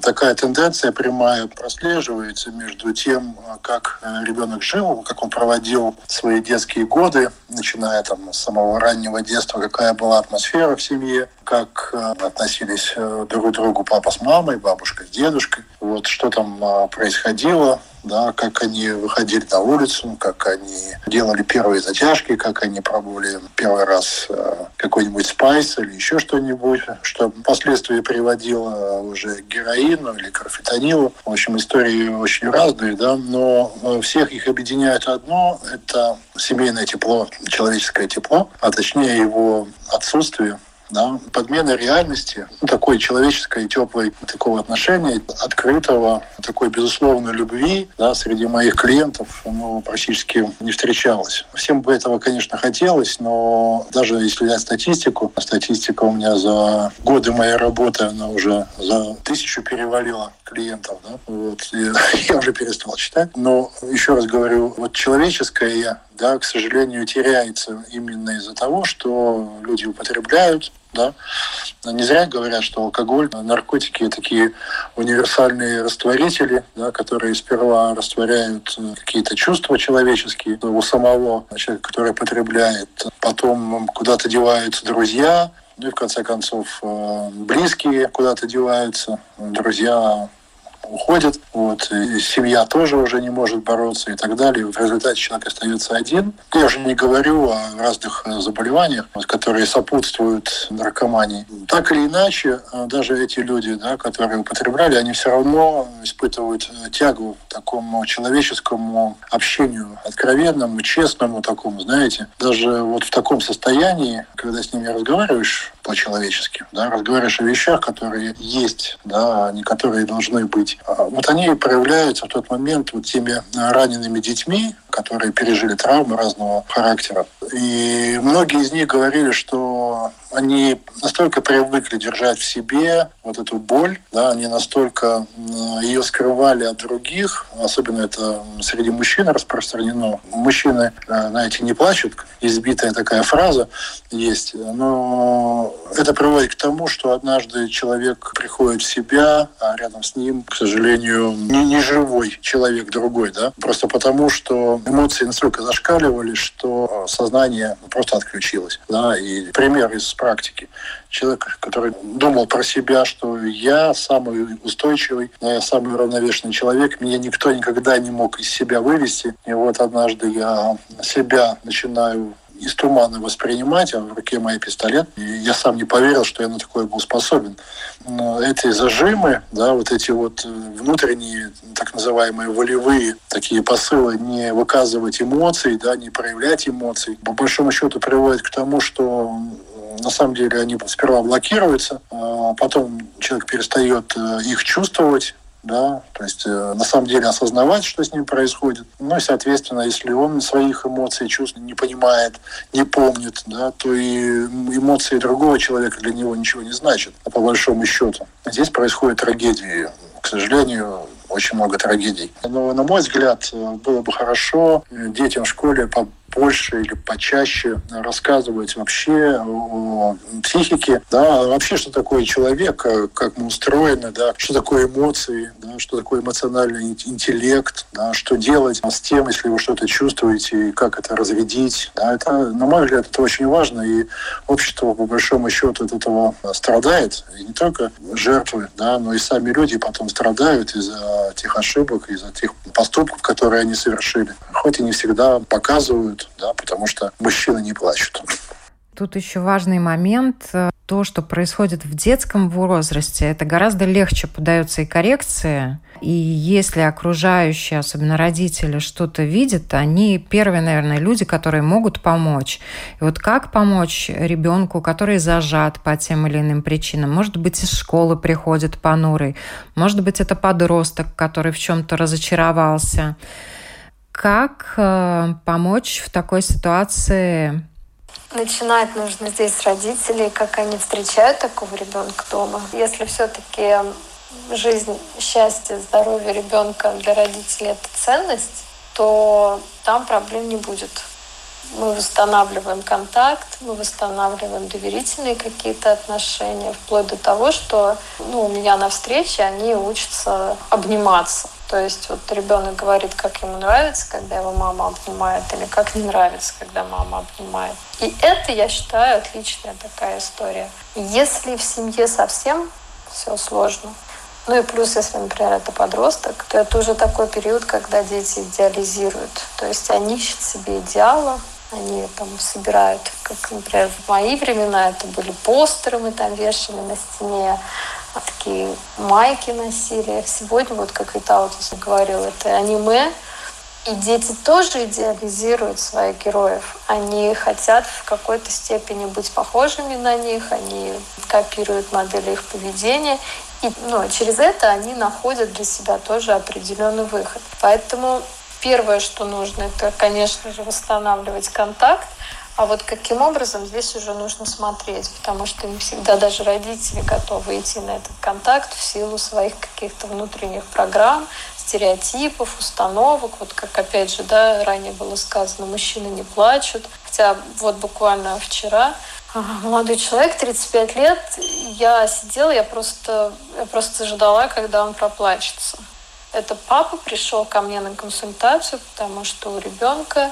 такая 0.02 0.34
тенденция 0.36 0.92
прямая 0.92 1.48
прослеживается 1.48 2.52
между 2.52 2.94
тем, 2.94 3.38
как 3.62 4.00
ребенок 4.26 4.62
жил, 4.62 5.04
как 5.04 5.24
он 5.24 5.30
проводил 5.30 5.96
свои 6.08 6.42
детские 6.42 6.86
годы, 6.86 7.32
начиная 7.50 8.04
там 8.04 8.32
с 8.34 8.38
самого 8.40 8.80
раннего 8.80 9.22
детства, 9.22 9.60
какая 9.60 9.94
была 9.94 10.20
атмосфера 10.20 10.76
в 10.76 10.82
семье, 10.82 11.30
как 11.48 11.92
э, 11.94 12.26
относились 12.26 12.92
э, 12.98 13.26
друг 13.30 13.48
к 13.48 13.52
другу 13.52 13.86
папа 13.86 14.12
с 14.12 14.20
мамой, 14.20 14.58
бабушка 14.58 15.06
с 15.06 15.10
дедушкой, 15.10 15.64
вот 15.80 16.06
что 16.06 16.30
там 16.30 16.62
э, 16.62 16.90
происходило, 16.90 17.80
да, 18.04 18.34
как 18.34 18.62
они 18.64 18.90
выходили 18.90 19.46
на 19.50 19.62
улицу, 19.62 20.18
как 20.20 20.46
они 20.46 20.94
делали 21.08 21.44
первые 21.44 21.82
затяжки, 21.82 22.36
как 22.36 22.64
они 22.64 22.82
пробовали 22.82 23.40
первый 23.56 23.86
раз 23.86 24.28
какой-нибудь 24.76 25.26
спайс 25.26 25.78
или 25.80 25.96
еще 25.96 26.20
что-нибудь, 26.20 26.82
что 27.02 27.30
впоследствии 27.30 28.02
приводило 28.02 29.00
уже 29.00 29.36
к 29.36 29.48
героину 29.48 30.14
или 30.16 30.30
к. 30.30 30.46
В 30.50 31.32
общем, 31.32 31.58
истории 31.58 32.10
очень 32.10 32.50
разные, 32.50 32.96
да, 32.96 33.16
но 33.16 33.72
всех 34.02 34.32
их 34.32 34.48
объединяет 34.48 35.08
одно– 35.08 35.60
это 35.74 36.18
семейное 36.38 36.86
тепло, 36.86 37.28
человеческое 37.48 38.08
тепло, 38.08 38.50
а 38.60 38.72
точнее 38.72 39.18
его 39.18 39.68
отсутствие 39.90 40.60
да, 40.90 41.20
подмена 41.32 41.76
реальности, 41.76 42.48
ну, 42.62 42.68
такой 42.68 42.98
человеческой, 42.98 43.68
теплой 43.68 44.14
такого 44.26 44.60
отношения, 44.60 45.22
открытого, 45.44 46.24
такой 46.42 46.70
безусловной 46.70 47.34
любви 47.34 47.90
да, 47.98 48.14
среди 48.16 48.48
моих 48.48 48.76
клиентов 48.76 49.42
ну, 49.46 49.82
практически 49.82 50.50
не 50.60 50.72
встречалось. 50.72 51.46
Всем 51.54 51.82
бы 51.82 51.94
этого, 51.94 52.20
конечно, 52.20 52.58
хотелось, 52.58 53.20
но 53.20 53.88
даже 53.92 54.16
если 54.16 54.46
взять 54.46 54.62
статистику, 54.62 55.32
статистика 55.38 56.04
у 56.04 56.12
меня 56.12 56.36
за 56.36 56.92
годы 57.04 57.32
моей 57.32 57.56
работы, 57.56 58.06
она 58.06 58.28
уже 58.30 58.68
за 58.78 59.16
тысячу 59.24 59.62
перевалила 59.62 60.32
клиентов, 60.44 61.00
да, 61.04 61.18
вот, 61.28 61.62
я 61.74 62.38
уже 62.38 62.54
перестал 62.54 62.96
читать. 62.96 63.36
Но 63.36 63.72
еще 63.82 64.16
раз 64.16 64.26
говорю, 64.26 64.74
вот 64.78 64.94
человеческое 64.94 65.76
я, 65.76 66.02
да, 66.18 66.38
к 66.40 66.44
сожалению, 66.44 67.06
теряется 67.06 67.84
именно 67.92 68.32
из-за 68.32 68.54
того, 68.54 68.86
что 68.86 69.60
люди 69.62 69.86
употребляют, 69.86 70.72
да. 70.94 71.14
Не 71.86 72.04
зря 72.04 72.26
говорят, 72.26 72.64
что 72.64 72.82
алкоголь, 72.82 73.30
наркотики 73.32 74.08
такие 74.10 74.54
универсальные 74.96 75.84
растворители, 75.84 76.64
да, 76.76 76.92
которые 76.92 77.36
сперва 77.36 77.94
растворяют 77.94 78.76
э, 78.78 78.94
какие-то 78.96 79.36
чувства 79.36 79.78
человеческие 79.78 80.58
у 80.62 80.82
самого 80.82 81.46
человека, 81.56 81.90
который 81.90 82.14
потребляет. 82.14 83.06
Потом 83.22 83.88
куда-то 83.88 84.30
деваются 84.30 84.86
друзья, 84.86 85.52
ну 85.78 85.90
и 85.90 85.92
в 85.92 85.96
конце 85.96 86.24
концов 86.24 86.80
э, 86.82 87.30
близкие 87.34 88.08
куда-то 88.08 88.48
деваются, 88.48 89.20
друзья 89.38 90.30
уходит, 90.84 91.40
вот, 91.54 91.92
и 91.92 92.20
семья 92.20 92.66
тоже 92.66 92.98
уже 92.98 93.22
не 93.22 93.30
может 93.30 93.64
бороться 93.64 94.12
и 94.12 94.16
так 94.16 94.36
далее. 94.36 94.66
В 94.72 94.78
результате 94.78 95.20
человек 95.20 95.48
остается 95.48 95.96
один. 95.96 96.34
Я 96.54 96.66
уже 96.66 96.80
не 96.80 96.96
говорю 96.96 97.50
о 97.50 97.60
разных 97.78 98.24
э, 98.26 98.40
заболеваниях, 98.40 99.08
которые 99.28 99.66
сопутствуют 99.66 100.68
наркомании. 100.70 101.46
Так 101.68 101.92
или 101.92 102.06
иначе, 102.06 102.62
э, 102.72 102.86
даже 102.88 103.22
эти 103.24 103.40
люди, 103.40 103.76
да, 103.76 103.98
которые 103.98 104.40
употребляли, 104.40 104.96
они 104.96 105.14
все 105.14 105.32
равно 105.32 105.88
испытывают 106.04 106.70
э, 106.86 106.90
тягу 106.90 107.38
к 107.48 107.54
такому 107.54 108.06
человеческому 108.06 109.18
общению, 109.32 109.98
откровенному, 110.06 110.82
честному 110.82 111.42
такому, 111.42 111.82
знаете. 111.82 112.28
Даже 112.40 112.82
вот 112.84 113.04
в 113.04 113.10
таком 113.10 113.42
состоянии, 113.42 114.26
когда 114.36 114.62
с 114.62 114.74
ними 114.74 114.88
разговариваешь, 114.88 115.74
по-человечески, 115.88 116.66
да, 116.74 116.90
разговариваешь 116.90 117.40
о 117.40 117.44
вещах, 117.44 117.80
которые 117.80 118.36
есть, 118.40 119.00
да, 119.06 119.52
не 119.54 119.64
которые 119.64 120.06
должны 120.06 120.46
быть. 120.46 120.67
А 120.86 121.04
вот 121.04 121.30
они 121.30 121.54
проявляются 121.56 122.26
в 122.26 122.30
тот 122.30 122.50
момент 122.50 122.94
вот 122.94 123.06
теми 123.06 123.42
ранеными 123.56 124.20
детьми, 124.20 124.76
которые 124.90 125.32
пережили 125.32 125.76
травмы 125.76 126.18
разного 126.18 126.64
характера. 126.68 127.26
И 127.54 128.20
многие 128.22 128.62
из 128.62 128.72
них 128.72 128.88
говорили, 128.88 129.32
что 129.32 130.12
они 130.38 130.80
настолько 131.02 131.42
привыкли 131.42 131.98
держать 131.98 132.38
в 132.38 132.46
себе 132.46 133.10
вот 133.24 133.40
эту 133.40 133.58
боль, 133.58 134.00
да, 134.12 134.30
они 134.30 134.46
настолько 134.46 135.26
ее 135.82 136.04
скрывали 136.04 136.64
от 136.64 136.78
других, 136.78 137.48
особенно 137.60 138.04
это 138.04 138.44
среди 138.62 138.92
мужчин 138.92 139.28
распространено. 139.30 140.20
Мужчины, 140.32 140.94
э, 141.08 141.30
знаете, 141.30 141.64
не 141.64 141.74
плачут, 141.74 142.14
избитая 142.40 142.94
такая 142.94 143.24
фраза 143.24 143.68
есть, 144.12 144.54
но 144.54 145.76
это 145.98 146.14
приводит 146.14 146.52
к 146.52 146.56
тому, 146.56 146.88
что 146.88 147.14
однажды 147.14 147.68
человек 147.68 148.32
приходит 148.36 148.82
в 148.84 148.86
себя, 148.86 149.50
а 149.60 149.76
рядом 149.78 150.04
с 150.04 150.16
ним, 150.16 150.44
к 150.44 150.56
сожалению, 150.56 151.32
не, 151.32 151.66
не 151.66 151.82
живой 151.82 152.38
человек 152.42 152.92
другой, 152.92 153.32
да, 153.32 153.54
просто 153.60 153.88
потому, 153.88 154.30
что 154.30 154.80
эмоции 154.86 155.26
настолько 155.26 155.64
зашкаливали, 155.64 156.36
что 156.36 157.06
сознание 157.08 157.76
просто 157.90 158.18
отключилось, 158.18 158.80
да, 158.88 159.18
и 159.18 159.52
пример 159.52 159.92
из 159.92 160.14
практики. 160.28 160.68
Человек, 161.10 161.58
который 161.62 161.94
думал 162.04 162.48
про 162.48 162.62
себя, 162.62 163.06
что 163.06 163.38
я 163.46 163.94
самый 163.94 164.60
устойчивый, 164.62 165.32
я 165.40 165.62
самый 165.62 165.96
равновешенный 165.96 166.54
человек, 166.54 167.00
меня 167.00 167.18
никто 167.18 167.54
никогда 167.54 167.98
не 167.98 168.12
мог 168.12 168.38
из 168.42 168.50
себя 168.50 168.82
вывести. 168.82 169.34
И 169.46 169.54
вот 169.54 169.80
однажды 169.80 170.30
я 170.32 170.78
себя 171.02 171.58
начинаю 171.64 172.34
из 172.60 172.76
тумана 172.76 173.20
воспринимать, 173.20 173.94
а 173.94 174.00
в 174.00 174.14
руке 174.14 174.40
мой 174.40 174.60
пистолет. 174.60 175.08
И 175.16 175.22
я 175.22 175.54
сам 175.54 175.78
не 175.78 175.84
поверил, 175.84 176.24
что 176.24 176.44
я 176.44 176.50
на 176.50 176.60
такое 176.60 176.86
был 176.86 177.00
способен. 177.00 177.56
Но 178.08 178.42
эти 178.42 178.72
зажимы, 178.72 179.42
да, 179.52 179.74
вот 179.74 179.92
эти 179.92 180.12
вот 180.12 180.46
э, 180.46 180.50
внутренние, 180.50 181.52
так 181.76 181.94
называемые 181.94 182.50
волевые 182.50 183.16
такие 183.28 183.62
посылы, 183.62 184.18
не 184.18 184.54
выказывать 184.54 185.22
эмоций, 185.22 185.78
да, 185.78 185.96
не 185.96 186.10
проявлять 186.10 186.68
эмоций, 186.68 187.18
по 187.24 187.34
большому 187.34 187.72
счету 187.72 188.00
приводят 188.00 188.42
к 188.42 188.50
тому, 188.50 188.82
что 188.82 189.32
на 190.00 190.10
самом 190.10 190.36
деле 190.36 190.60
они 190.60 190.78
сперва 190.88 191.22
блокируются, 191.22 192.02
а 192.12 192.54
потом 192.54 193.08
человек 193.20 193.50
перестает 193.50 194.14
э, 194.16 194.40
их 194.46 194.64
чувствовать, 194.64 195.36
да, 195.64 196.02
то 196.14 196.24
есть 196.24 196.46
э, 196.46 196.74
на 196.76 196.84
самом 196.84 197.08
деле 197.08 197.28
осознавать, 197.28 197.84
что 197.84 198.04
с 198.04 198.14
ним 198.14 198.26
происходит. 198.26 198.86
Ну 199.00 199.18
и, 199.18 199.20
соответственно, 199.20 199.82
если 199.82 200.12
он 200.12 200.42
своих 200.42 200.86
эмоций, 200.86 201.28
чувств 201.28 201.58
не 201.58 201.74
понимает, 201.74 202.36
не 202.74 202.84
помнит, 202.84 203.44
да, 203.48 203.72
то 203.72 203.94
и 203.94 204.46
эмоции 204.46 205.18
другого 205.18 205.60
человека 205.60 206.00
для 206.00 206.14
него 206.14 206.36
ничего 206.36 206.62
не 206.64 206.72
значат, 206.72 207.14
а 207.26 207.30
по 207.30 207.42
большому 207.42 207.86
счету. 207.86 208.28
Здесь 208.46 208.70
происходит 208.70 209.20
трагедии. 209.20 209.90
К 210.22 210.28
сожалению, 210.28 211.08
очень 211.30 211.56
много 211.58 211.78
трагедий. 211.78 212.32
Но, 212.44 212.74
на 212.74 212.84
мой 212.84 213.02
взгляд, 213.02 213.50
э, 213.52 213.72
было 213.84 214.02
бы 214.02 214.12
хорошо 214.12 214.84
детям 214.90 215.44
в 215.44 215.50
школе 215.50 215.88
больше 216.36 216.82
или 216.82 216.94
почаще 216.94 217.82
рассказывать 217.90 218.76
вообще 218.76 219.40
о 219.40 220.16
психике, 220.44 221.02
да, 221.10 221.44
вообще, 221.44 221.78
что 221.78 221.92
такое 221.92 222.24
человек, 222.24 222.86
как 223.14 223.38
мы 223.38 223.48
устроены, 223.48 224.12
да, 224.12 224.34
что 224.38 224.54
такое 224.54 224.88
эмоции, 224.88 225.52
да, 225.60 225.80
что 225.80 225.98
такое 225.98 226.22
эмоциональный 226.22 226.84
интеллект, 226.92 227.86
да, 227.94 228.14
что 228.14 228.36
делать 228.36 228.82
с 228.84 229.02
тем, 229.02 229.28
если 229.28 229.50
вы 229.50 229.60
что-то 229.60 229.88
чувствуете, 229.88 230.70
и 230.70 230.72
как 230.72 231.00
это 231.00 231.16
разрядить. 231.16 231.92
Да, 231.96 232.14
это, 232.14 232.32
на 232.32 232.66
мой 232.66 232.84
взгляд, 232.84 233.08
это 233.10 233.22
очень 233.22 233.48
важно, 233.48 233.82
и 233.82 234.06
общество, 234.48 234.94
по 234.94 235.06
большому 235.06 235.50
счету, 235.50 235.86
от 235.86 235.92
этого 235.92 236.36
страдает. 236.54 237.26
И 237.40 237.44
не 237.44 237.54
только 237.54 237.92
жертвы, 238.14 238.68
да, 238.78 239.00
но 239.00 239.14
и 239.14 239.18
сами 239.18 239.52
люди 239.52 239.78
потом 239.78 240.10
страдают 240.10 240.76
из-за 240.76 241.34
тех 241.36 241.56
ошибок, 241.58 242.10
из-за 242.10 242.32
тех 242.32 242.54
поступков, 242.74 243.22
которые 243.22 243.62
они 243.62 243.76
совершили. 243.76 244.34
Хоть 244.52 244.80
и 244.80 244.84
не 244.84 244.92
всегда 244.92 245.40
показывают 245.40 246.17
да, 246.38 246.54
потому 246.54 246.88
что 246.88 247.12
мужчины 247.20 247.62
не 247.62 247.74
плачут. 247.74 248.24
Тут 248.96 249.16
еще 249.16 249.42
важный 249.42 249.78
момент. 249.78 250.52
То, 250.88 251.04
что 251.04 251.22
происходит 251.22 251.86
в 251.86 251.94
детском 251.94 252.50
возрасте, 252.50 253.26
это 253.26 253.46
гораздо 253.46 253.86
легче 253.86 254.26
подается 254.26 254.82
и 254.82 254.86
коррекции. 254.86 255.80
И 256.02 256.10
если 256.10 256.80
окружающие, 256.82 257.80
особенно 257.80 258.18
родители, 258.18 258.80
что-то 258.80 259.24
видят, 259.24 259.74
они 259.74 260.18
первые, 260.18 260.62
наверное, 260.62 260.98
люди, 260.98 261.26
которые 261.26 261.62
могут 261.62 262.02
помочь. 262.02 262.60
И 263.00 263.04
вот 263.04 263.20
как 263.20 263.52
помочь 263.52 264.10
ребенку, 264.10 264.82
который 264.82 265.18
зажат 265.18 265.80
по 265.82 265.98
тем 265.98 266.26
или 266.26 266.40
иным 266.40 266.62
причинам? 266.62 267.12
Может 267.12 267.38
быть, 267.38 267.62
из 267.64 267.72
школы 267.72 268.18
приходит 268.18 268.80
понурый, 268.80 269.36
может 269.76 270.02
быть, 270.02 270.22
это 270.22 270.36
подросток, 270.36 271.16
который 271.16 271.52
в 271.52 271.60
чем-то 271.60 271.98
разочаровался. 271.98 273.16
Как 274.18 274.74
э, 274.78 275.36
помочь 275.46 276.02
в 276.04 276.10
такой 276.10 276.42
ситуации? 276.42 277.64
Начинать 278.34 278.96
нужно 278.96 279.30
здесь 279.30 279.54
с 279.54 279.62
родителей, 279.62 280.32
как 280.32 280.58
они 280.58 280.76
встречают 280.80 281.38
такого 281.38 281.76
ребенка 281.76 282.26
дома. 282.32 282.60
Если 282.74 283.06
все-таки 283.06 283.76
жизнь, 284.52 284.98
счастье, 285.20 285.80
здоровье 285.80 286.34
ребенка 286.34 286.94
для 286.94 287.14
родителей 287.14 287.70
это 287.70 287.88
ценность, 287.94 288.66
то 288.96 289.62
там 289.84 290.04
проблем 290.08 290.50
не 290.50 290.56
будет. 290.56 291.04
Мы 291.78 291.94
восстанавливаем 291.94 292.82
контакт, 292.82 293.60
мы 293.62 293.76
восстанавливаем 293.76 294.68
доверительные 294.68 295.36
какие-то 295.36 295.92
отношения, 295.92 296.74
вплоть 296.74 297.06
до 297.06 297.18
того, 297.18 297.52
что 297.52 297.96
ну, 298.18 298.46
у 298.46 298.50
меня 298.50 298.78
на 298.78 298.90
встрече 298.90 299.44
они 299.44 299.76
учатся 299.76 300.58
обниматься. 300.72 301.50
То 301.68 301.78
есть 301.78 302.10
вот 302.10 302.20
ребенок 302.32 302.76
говорит, 302.76 303.14
как 303.16 303.42
ему 303.42 303.58
нравится, 303.58 304.06
когда 304.10 304.38
его 304.38 304.54
мама 304.54 304.88
обнимает, 304.88 305.44
или 305.54 305.66
как 305.66 305.96
не 305.96 306.04
нравится, 306.04 306.54
когда 306.60 306.86
мама 306.86 307.20
обнимает. 307.20 307.76
И 308.00 308.16
это, 308.22 308.54
я 308.54 308.70
считаю, 308.70 309.18
отличная 309.18 309.76
такая 309.76 310.20
история. 310.20 310.70
Если 310.96 311.58
в 311.58 311.62
семье 311.62 312.08
совсем 312.08 312.72
все 313.12 313.36
сложно, 313.36 313.94
ну 314.48 314.58
и 314.58 314.64
плюс, 314.64 314.96
если, 314.96 315.18
например, 315.18 315.52
это 315.52 315.74
подросток, 315.74 316.46
то 316.46 316.60
это 316.60 316.78
уже 316.78 316.96
такой 316.96 317.28
период, 317.28 317.66
когда 317.66 318.02
дети 318.02 318.40
идеализируют. 318.40 319.44
То 319.58 319.66
есть 319.66 319.90
они 319.92 320.16
ищут 320.16 320.42
себе 320.42 320.80
идеала, 320.80 321.38
они 321.74 322.08
там 322.16 322.30
собирают, 322.40 323.02
как, 323.24 323.52
например, 323.52 323.90
в 323.90 324.08
мои 324.08 324.38
времена 324.38 324.90
это 324.90 325.06
были 325.08 325.32
постеры, 325.44 326.00
мы 326.00 326.14
там 326.14 326.34
вешали 326.36 326.78
на 326.78 326.96
стене, 326.96 327.60
такие 328.26 328.76
майки 328.98 329.52
носили. 329.52 330.24
Сегодня, 330.26 330.76
вот 330.76 330.92
как 330.92 331.16
Итаут 331.16 331.52
говорил, 331.80 332.24
это 332.24 332.56
аниме. 332.56 333.12
И 333.86 333.96
дети 333.96 334.36
тоже 334.44 334.84
идеализируют 334.84 335.80
своих 335.80 336.18
героев. 336.18 336.78
Они 336.88 337.34
хотят 337.34 337.86
в 337.86 338.04
какой-то 338.04 338.52
степени 338.52 339.06
быть 339.06 339.32
похожими 339.32 339.96
на 339.96 340.18
них, 340.18 340.52
они 340.52 340.94
копируют 341.28 341.94
модели 341.94 342.32
их 342.32 342.44
поведения. 342.44 343.18
И 343.62 343.72
ну, 343.90 344.08
через 344.10 344.40
это 344.40 344.70
они 344.70 344.94
находят 344.94 345.54
для 345.54 345.64
себя 345.64 346.00
тоже 346.00 346.34
определенный 346.34 347.06
выход. 347.06 347.42
Поэтому 347.62 348.22
первое, 348.60 349.00
что 349.00 349.24
нужно, 349.24 349.64
это, 349.64 349.94
конечно 349.98 350.52
же, 350.52 350.64
восстанавливать 350.64 351.48
контакт, 351.48 352.08
А 352.58 352.66
вот 352.66 352.82
каким 352.82 353.22
образом 353.22 353.68
здесь 353.68 353.96
уже 353.96 354.16
нужно 354.16 354.48
смотреть, 354.48 355.12
потому 355.12 355.46
что 355.46 355.68
не 355.68 355.78
всегда 355.78 356.18
даже 356.18 356.44
родители 356.44 357.02
готовы 357.02 357.60
идти 357.60 357.80
на 357.80 357.98
этот 357.98 358.12
контакт 358.20 358.74
в 358.74 358.82
силу 358.82 359.20
своих 359.20 359.54
каких-то 359.60 360.08
внутренних 360.08 360.66
программ, 360.66 361.28
стереотипов, 361.56 362.58
установок. 362.58 363.34
Вот 363.40 363.54
как 363.54 363.78
опять 363.78 364.12
же, 364.12 364.24
да, 364.24 364.64
ранее 364.64 364.92
было 364.94 365.16
сказано, 365.16 365.68
мужчины 365.68 366.08
не 366.08 366.24
плачут. 366.24 366.84
Хотя 367.06 367.38
вот 367.60 367.76
буквально 367.76 368.40
вчера 368.40 368.96
молодой 369.62 369.98
человек, 369.98 370.36
35 370.36 370.96
лет, 370.96 371.20
я 371.78 372.08
сидела, 372.08 372.50
я 372.50 372.64
просто, 372.64 373.34
я 373.56 373.68
просто 373.68 374.08
ждала, 374.08 374.48
когда 374.48 374.84
он 374.84 374.96
проплачется. 374.96 375.78
Это 376.34 376.56
папа 376.56 376.98
пришел 376.98 377.46
ко 377.46 377.62
мне 377.62 377.80
на 377.82 377.94
консультацию, 377.94 378.80
потому 378.94 379.24
что 379.24 379.52
у 379.52 379.60
ребенка 379.60 380.32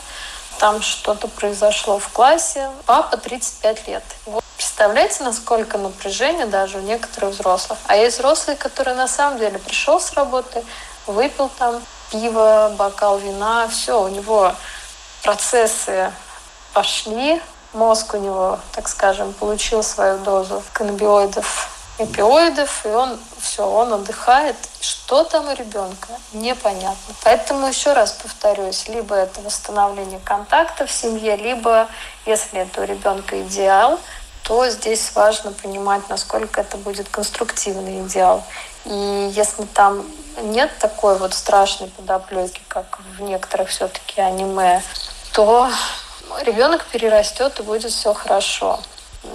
там 0.60 0.82
что-то 0.82 1.28
произошло 1.28 2.00
в 2.00 2.10
классе. 2.10 2.70
Папа 2.86 3.18
35 3.18 3.88
лет. 3.88 4.04
Вот 4.26 4.44
представляете, 4.56 5.24
насколько 5.24 5.78
напряжение 5.78 6.46
даже 6.46 6.80
у 6.80 6.82
некоторых 6.82 7.32
взрослых. 7.32 7.80
А 7.88 7.96
есть 7.96 8.18
взрослые, 8.18 8.58
которые 8.58 8.96
на 8.96 9.08
самом 9.08 9.40
деле 9.40 9.60
пришел 9.60 10.00
с 10.00 10.14
работы, 10.14 10.64
выпил 11.08 11.50
там 11.58 11.82
пиво, 12.12 12.74
бокал 12.78 13.18
вина, 13.18 13.68
все, 13.68 14.02
у 14.02 14.08
него 14.08 14.54
процессы 15.24 16.12
пошли, 16.74 17.42
мозг 17.74 18.14
у 18.14 18.18
него, 18.18 18.60
так 18.72 18.88
скажем, 18.88 19.34
получил 19.34 19.82
свою 19.84 20.18
дозу 20.20 20.62
каннабиоидов, 20.74 21.70
опиоидов, 22.00 22.86
и 22.86 22.90
он 22.90 23.18
все, 23.46 23.68
он 23.68 23.94
отдыхает. 23.94 24.56
Что 24.82 25.24
там 25.24 25.48
у 25.48 25.54
ребенка, 25.54 26.08
непонятно. 26.34 27.16
Поэтому 27.24 27.68
еще 27.68 27.94
раз 27.94 28.12
повторюсь, 28.12 28.88
либо 28.88 29.16
это 29.16 29.40
восстановление 29.42 30.20
контакта 30.20 30.86
в 30.86 30.92
семье, 30.92 31.36
либо, 31.38 31.88
если 32.26 32.62
это 32.62 32.82
у 32.82 32.84
ребенка 32.84 33.42
идеал, 33.44 34.00
то 34.44 34.70
здесь 34.70 35.12
важно 35.16 35.52
понимать, 35.52 36.08
насколько 36.10 36.62
это 36.62 36.78
будет 36.78 37.08
конструктивный 37.10 38.02
идеал. 38.02 38.44
И 38.86 39.32
если 39.34 39.64
там 39.64 40.06
нет 40.42 40.72
такой 40.80 41.18
вот 41.18 41.34
страшной 41.34 41.90
подоплеки, 41.90 42.62
как 42.68 43.00
в 43.18 43.22
некоторых 43.22 43.70
все-таки 43.70 44.22
аниме, 44.22 44.84
то 45.34 45.70
ребенок 46.42 46.86
перерастет 46.86 47.60
и 47.60 47.64
будет 47.64 47.92
все 47.92 48.14
хорошо. 48.14 48.80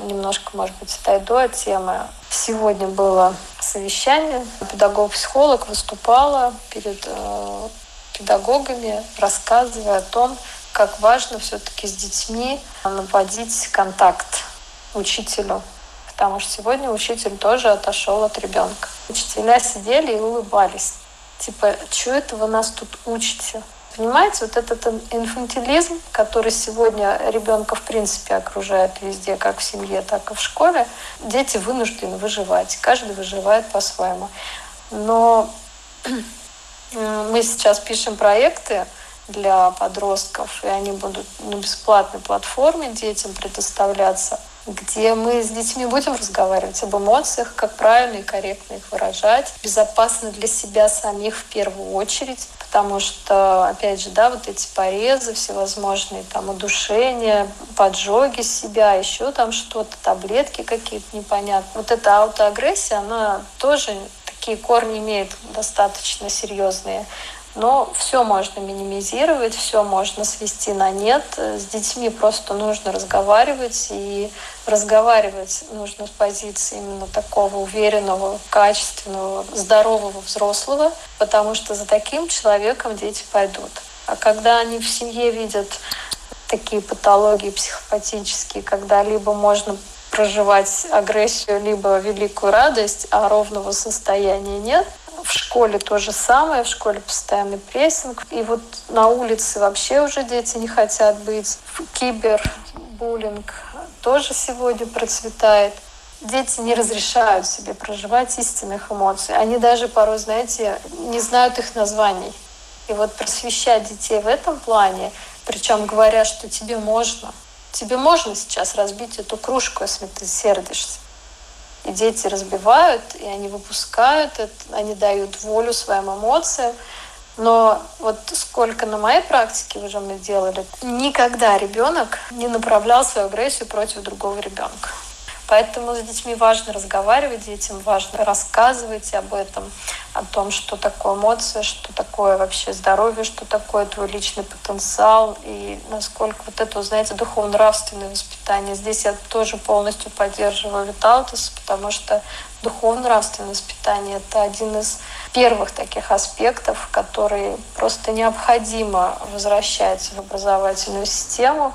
Немножко, 0.04 0.56
может 0.56 0.74
быть, 0.76 0.98
отойду 1.02 1.36
от 1.36 1.52
темы. 1.52 2.06
Сегодня 2.30 2.86
было 2.86 3.34
совещание. 3.60 4.46
Педагог-психолог 4.70 5.68
выступала 5.68 6.54
перед 6.70 7.04
э, 7.06 7.68
педагогами, 8.12 9.04
рассказывая 9.18 9.98
о 9.98 10.02
том, 10.02 10.36
как 10.72 11.00
важно 11.00 11.38
все-таки 11.38 11.86
с 11.86 11.94
детьми 11.94 12.60
наводить 12.84 13.68
контакт 13.68 14.44
учителю. 14.94 15.62
Потому 16.06 16.38
что 16.38 16.52
сегодня 16.52 16.90
учитель 16.90 17.36
тоже 17.36 17.70
отошел 17.70 18.22
от 18.24 18.38
ребенка. 18.38 18.88
Учителя 19.08 19.58
сидели 19.58 20.12
и 20.12 20.20
улыбались. 20.20 20.94
Типа, 21.38 21.74
что 21.90 22.10
это 22.12 22.36
вы 22.36 22.46
нас 22.46 22.70
тут 22.70 22.88
учите? 23.06 23.62
Понимаете, 24.00 24.46
вот 24.46 24.56
этот 24.56 24.86
инфантилизм, 25.12 26.00
который 26.10 26.50
сегодня 26.50 27.20
ребенка 27.30 27.74
в 27.74 27.82
принципе 27.82 28.36
окружает 28.36 28.92
везде, 29.02 29.36
как 29.36 29.58
в 29.58 29.62
семье, 29.62 30.00
так 30.00 30.30
и 30.30 30.34
в 30.34 30.40
школе, 30.40 30.86
дети 31.20 31.58
вынуждены 31.58 32.16
выживать. 32.16 32.78
Каждый 32.80 33.14
выживает 33.14 33.66
по-своему. 33.66 34.30
Но 34.90 35.50
мы 36.94 37.42
сейчас 37.42 37.78
пишем 37.78 38.16
проекты 38.16 38.86
для 39.28 39.70
подростков, 39.72 40.64
и 40.64 40.68
они 40.68 40.92
будут 40.92 41.26
на 41.40 41.56
бесплатной 41.56 42.20
платформе 42.20 42.88
детям 42.92 43.34
предоставляться 43.34 44.40
где 44.66 45.14
мы 45.14 45.42
с 45.42 45.48
детьми 45.48 45.86
будем 45.86 46.14
разговаривать 46.14 46.82
об 46.82 46.94
эмоциях, 46.96 47.54
как 47.54 47.76
правильно 47.76 48.18
и 48.18 48.22
корректно 48.22 48.74
их 48.74 48.90
выражать, 48.90 49.52
безопасно 49.62 50.30
для 50.30 50.46
себя 50.46 50.88
самих 50.88 51.36
в 51.36 51.44
первую 51.44 51.92
очередь, 51.94 52.48
потому 52.58 53.00
что, 53.00 53.68
опять 53.68 54.00
же, 54.00 54.10
да, 54.10 54.30
вот 54.30 54.48
эти 54.48 54.68
порезы 54.74 55.34
всевозможные, 55.34 56.24
там, 56.32 56.48
удушения, 56.48 57.48
поджоги 57.76 58.42
себя, 58.42 58.94
еще 58.94 59.32
там 59.32 59.52
что-то, 59.52 59.96
таблетки 60.02 60.62
какие-то 60.62 61.16
непонятные. 61.16 61.72
Вот 61.74 61.90
эта 61.90 62.18
аутоагрессия, 62.18 62.98
она 62.98 63.42
тоже 63.58 63.96
такие 64.24 64.56
корни 64.56 64.98
имеет 64.98 65.30
достаточно 65.54 66.30
серьезные. 66.30 67.06
Но 67.56 67.92
все 67.98 68.22
можно 68.22 68.60
минимизировать, 68.60 69.54
все 69.54 69.82
можно 69.82 70.24
свести 70.24 70.72
на 70.72 70.90
нет. 70.90 71.24
С 71.36 71.66
детьми 71.66 72.08
просто 72.08 72.54
нужно 72.54 72.92
разговаривать, 72.92 73.88
и 73.90 74.30
разговаривать 74.66 75.64
нужно 75.72 76.06
с 76.06 76.10
позиции 76.10 76.78
именно 76.78 77.06
такого 77.08 77.56
уверенного, 77.56 78.38
качественного, 78.50 79.44
здорового 79.52 80.20
взрослого, 80.20 80.92
потому 81.18 81.54
что 81.54 81.74
за 81.74 81.86
таким 81.86 82.28
человеком 82.28 82.96
дети 82.96 83.24
пойдут. 83.32 83.70
А 84.06 84.16
когда 84.16 84.58
они 84.58 84.78
в 84.78 84.88
семье 84.88 85.30
видят 85.30 85.68
такие 86.46 86.82
патологии 86.82 87.50
психопатические, 87.50 88.62
когда 88.62 89.02
либо 89.02 89.34
можно 89.34 89.76
проживать 90.10 90.86
агрессию, 90.90 91.60
либо 91.60 91.98
великую 91.98 92.52
радость, 92.52 93.06
а 93.10 93.28
ровного 93.28 93.72
состояния 93.72 94.58
нет, 94.58 94.86
в 95.24 95.32
школе 95.32 95.78
то 95.78 95.98
же 95.98 96.12
самое, 96.12 96.64
в 96.64 96.66
школе 96.66 97.00
постоянный 97.00 97.58
прессинг. 97.58 98.26
И 98.30 98.42
вот 98.42 98.60
на 98.88 99.08
улице 99.08 99.60
вообще 99.60 100.00
уже 100.02 100.24
дети 100.24 100.56
не 100.58 100.68
хотят 100.68 101.18
быть. 101.20 101.58
Кибербуллинг 101.94 103.52
тоже 104.02 104.34
сегодня 104.34 104.86
процветает. 104.86 105.74
Дети 106.20 106.60
не 106.60 106.74
разрешают 106.74 107.46
себе 107.46 107.72
проживать 107.72 108.38
истинных 108.38 108.92
эмоций. 108.92 109.34
Они 109.36 109.58
даже 109.58 109.88
порой, 109.88 110.18
знаете, 110.18 110.78
не 110.98 111.20
знают 111.20 111.58
их 111.58 111.74
названий. 111.74 112.32
И 112.88 112.92
вот 112.92 113.14
просвещать 113.14 113.84
детей 113.84 114.20
в 114.20 114.26
этом 114.26 114.58
плане, 114.60 115.12
причем 115.46 115.86
говоря, 115.86 116.24
что 116.24 116.48
тебе 116.48 116.76
можно, 116.76 117.32
тебе 117.72 117.96
можно 117.96 118.34
сейчас 118.34 118.74
разбить 118.74 119.18
эту 119.18 119.36
кружку, 119.36 119.84
если 119.84 120.06
ты 120.06 120.26
сердишься. 120.26 120.98
И 121.84 121.92
дети 121.92 122.26
разбивают, 122.26 123.02
и 123.14 123.26
они 123.26 123.48
выпускают 123.48 124.38
они 124.72 124.94
дают 124.94 125.42
волю 125.42 125.72
своим 125.72 126.12
эмоциям. 126.12 126.74
Но 127.36 127.80
вот 128.00 128.18
сколько 128.32 128.84
на 128.86 128.98
моей 128.98 129.22
практике 129.22 129.78
мы 129.78 129.88
делали, 130.18 130.64
никогда 130.82 131.56
ребенок 131.56 132.18
не 132.30 132.48
направлял 132.48 133.04
свою 133.04 133.28
агрессию 133.28 133.66
против 133.66 134.02
другого 134.02 134.38
ребенка. 134.40 134.90
Поэтому 135.50 135.96
с 135.96 136.02
детьми 136.02 136.36
важно 136.36 136.72
разговаривать, 136.72 137.44
детям 137.44 137.80
важно 137.80 138.24
рассказывать 138.24 139.12
об 139.14 139.34
этом, 139.34 139.64
о 140.14 140.22
том, 140.22 140.52
что 140.52 140.76
такое 140.76 141.16
эмоция, 141.16 141.64
что 141.64 141.92
такое 141.92 142.38
вообще 142.38 142.72
здоровье, 142.72 143.24
что 143.24 143.44
такое 143.44 143.84
твой 143.86 144.06
личный 144.06 144.44
потенциал 144.44 145.36
и 145.42 145.80
насколько 145.90 146.38
вот 146.46 146.60
это, 146.60 146.80
знаете, 146.84 147.14
духовно-нравственное 147.14 148.10
воспитание. 148.10 148.76
Здесь 148.76 149.04
я 149.04 149.16
тоже 149.28 149.56
полностью 149.56 150.12
поддерживаю 150.12 150.86
Виталтус, 150.86 151.50
потому 151.66 151.90
что 151.90 152.22
духовно-нравственное 152.62 153.50
воспитание— 153.50 154.18
это 154.28 154.42
один 154.42 154.78
из 154.78 155.00
первых 155.32 155.72
таких 155.72 156.12
аспектов, 156.12 156.88
которые 156.92 157.56
просто 157.74 158.12
необходимо 158.12 159.18
возвращать 159.32 160.12
в 160.14 160.20
образовательную 160.20 161.06
систему. 161.06 161.74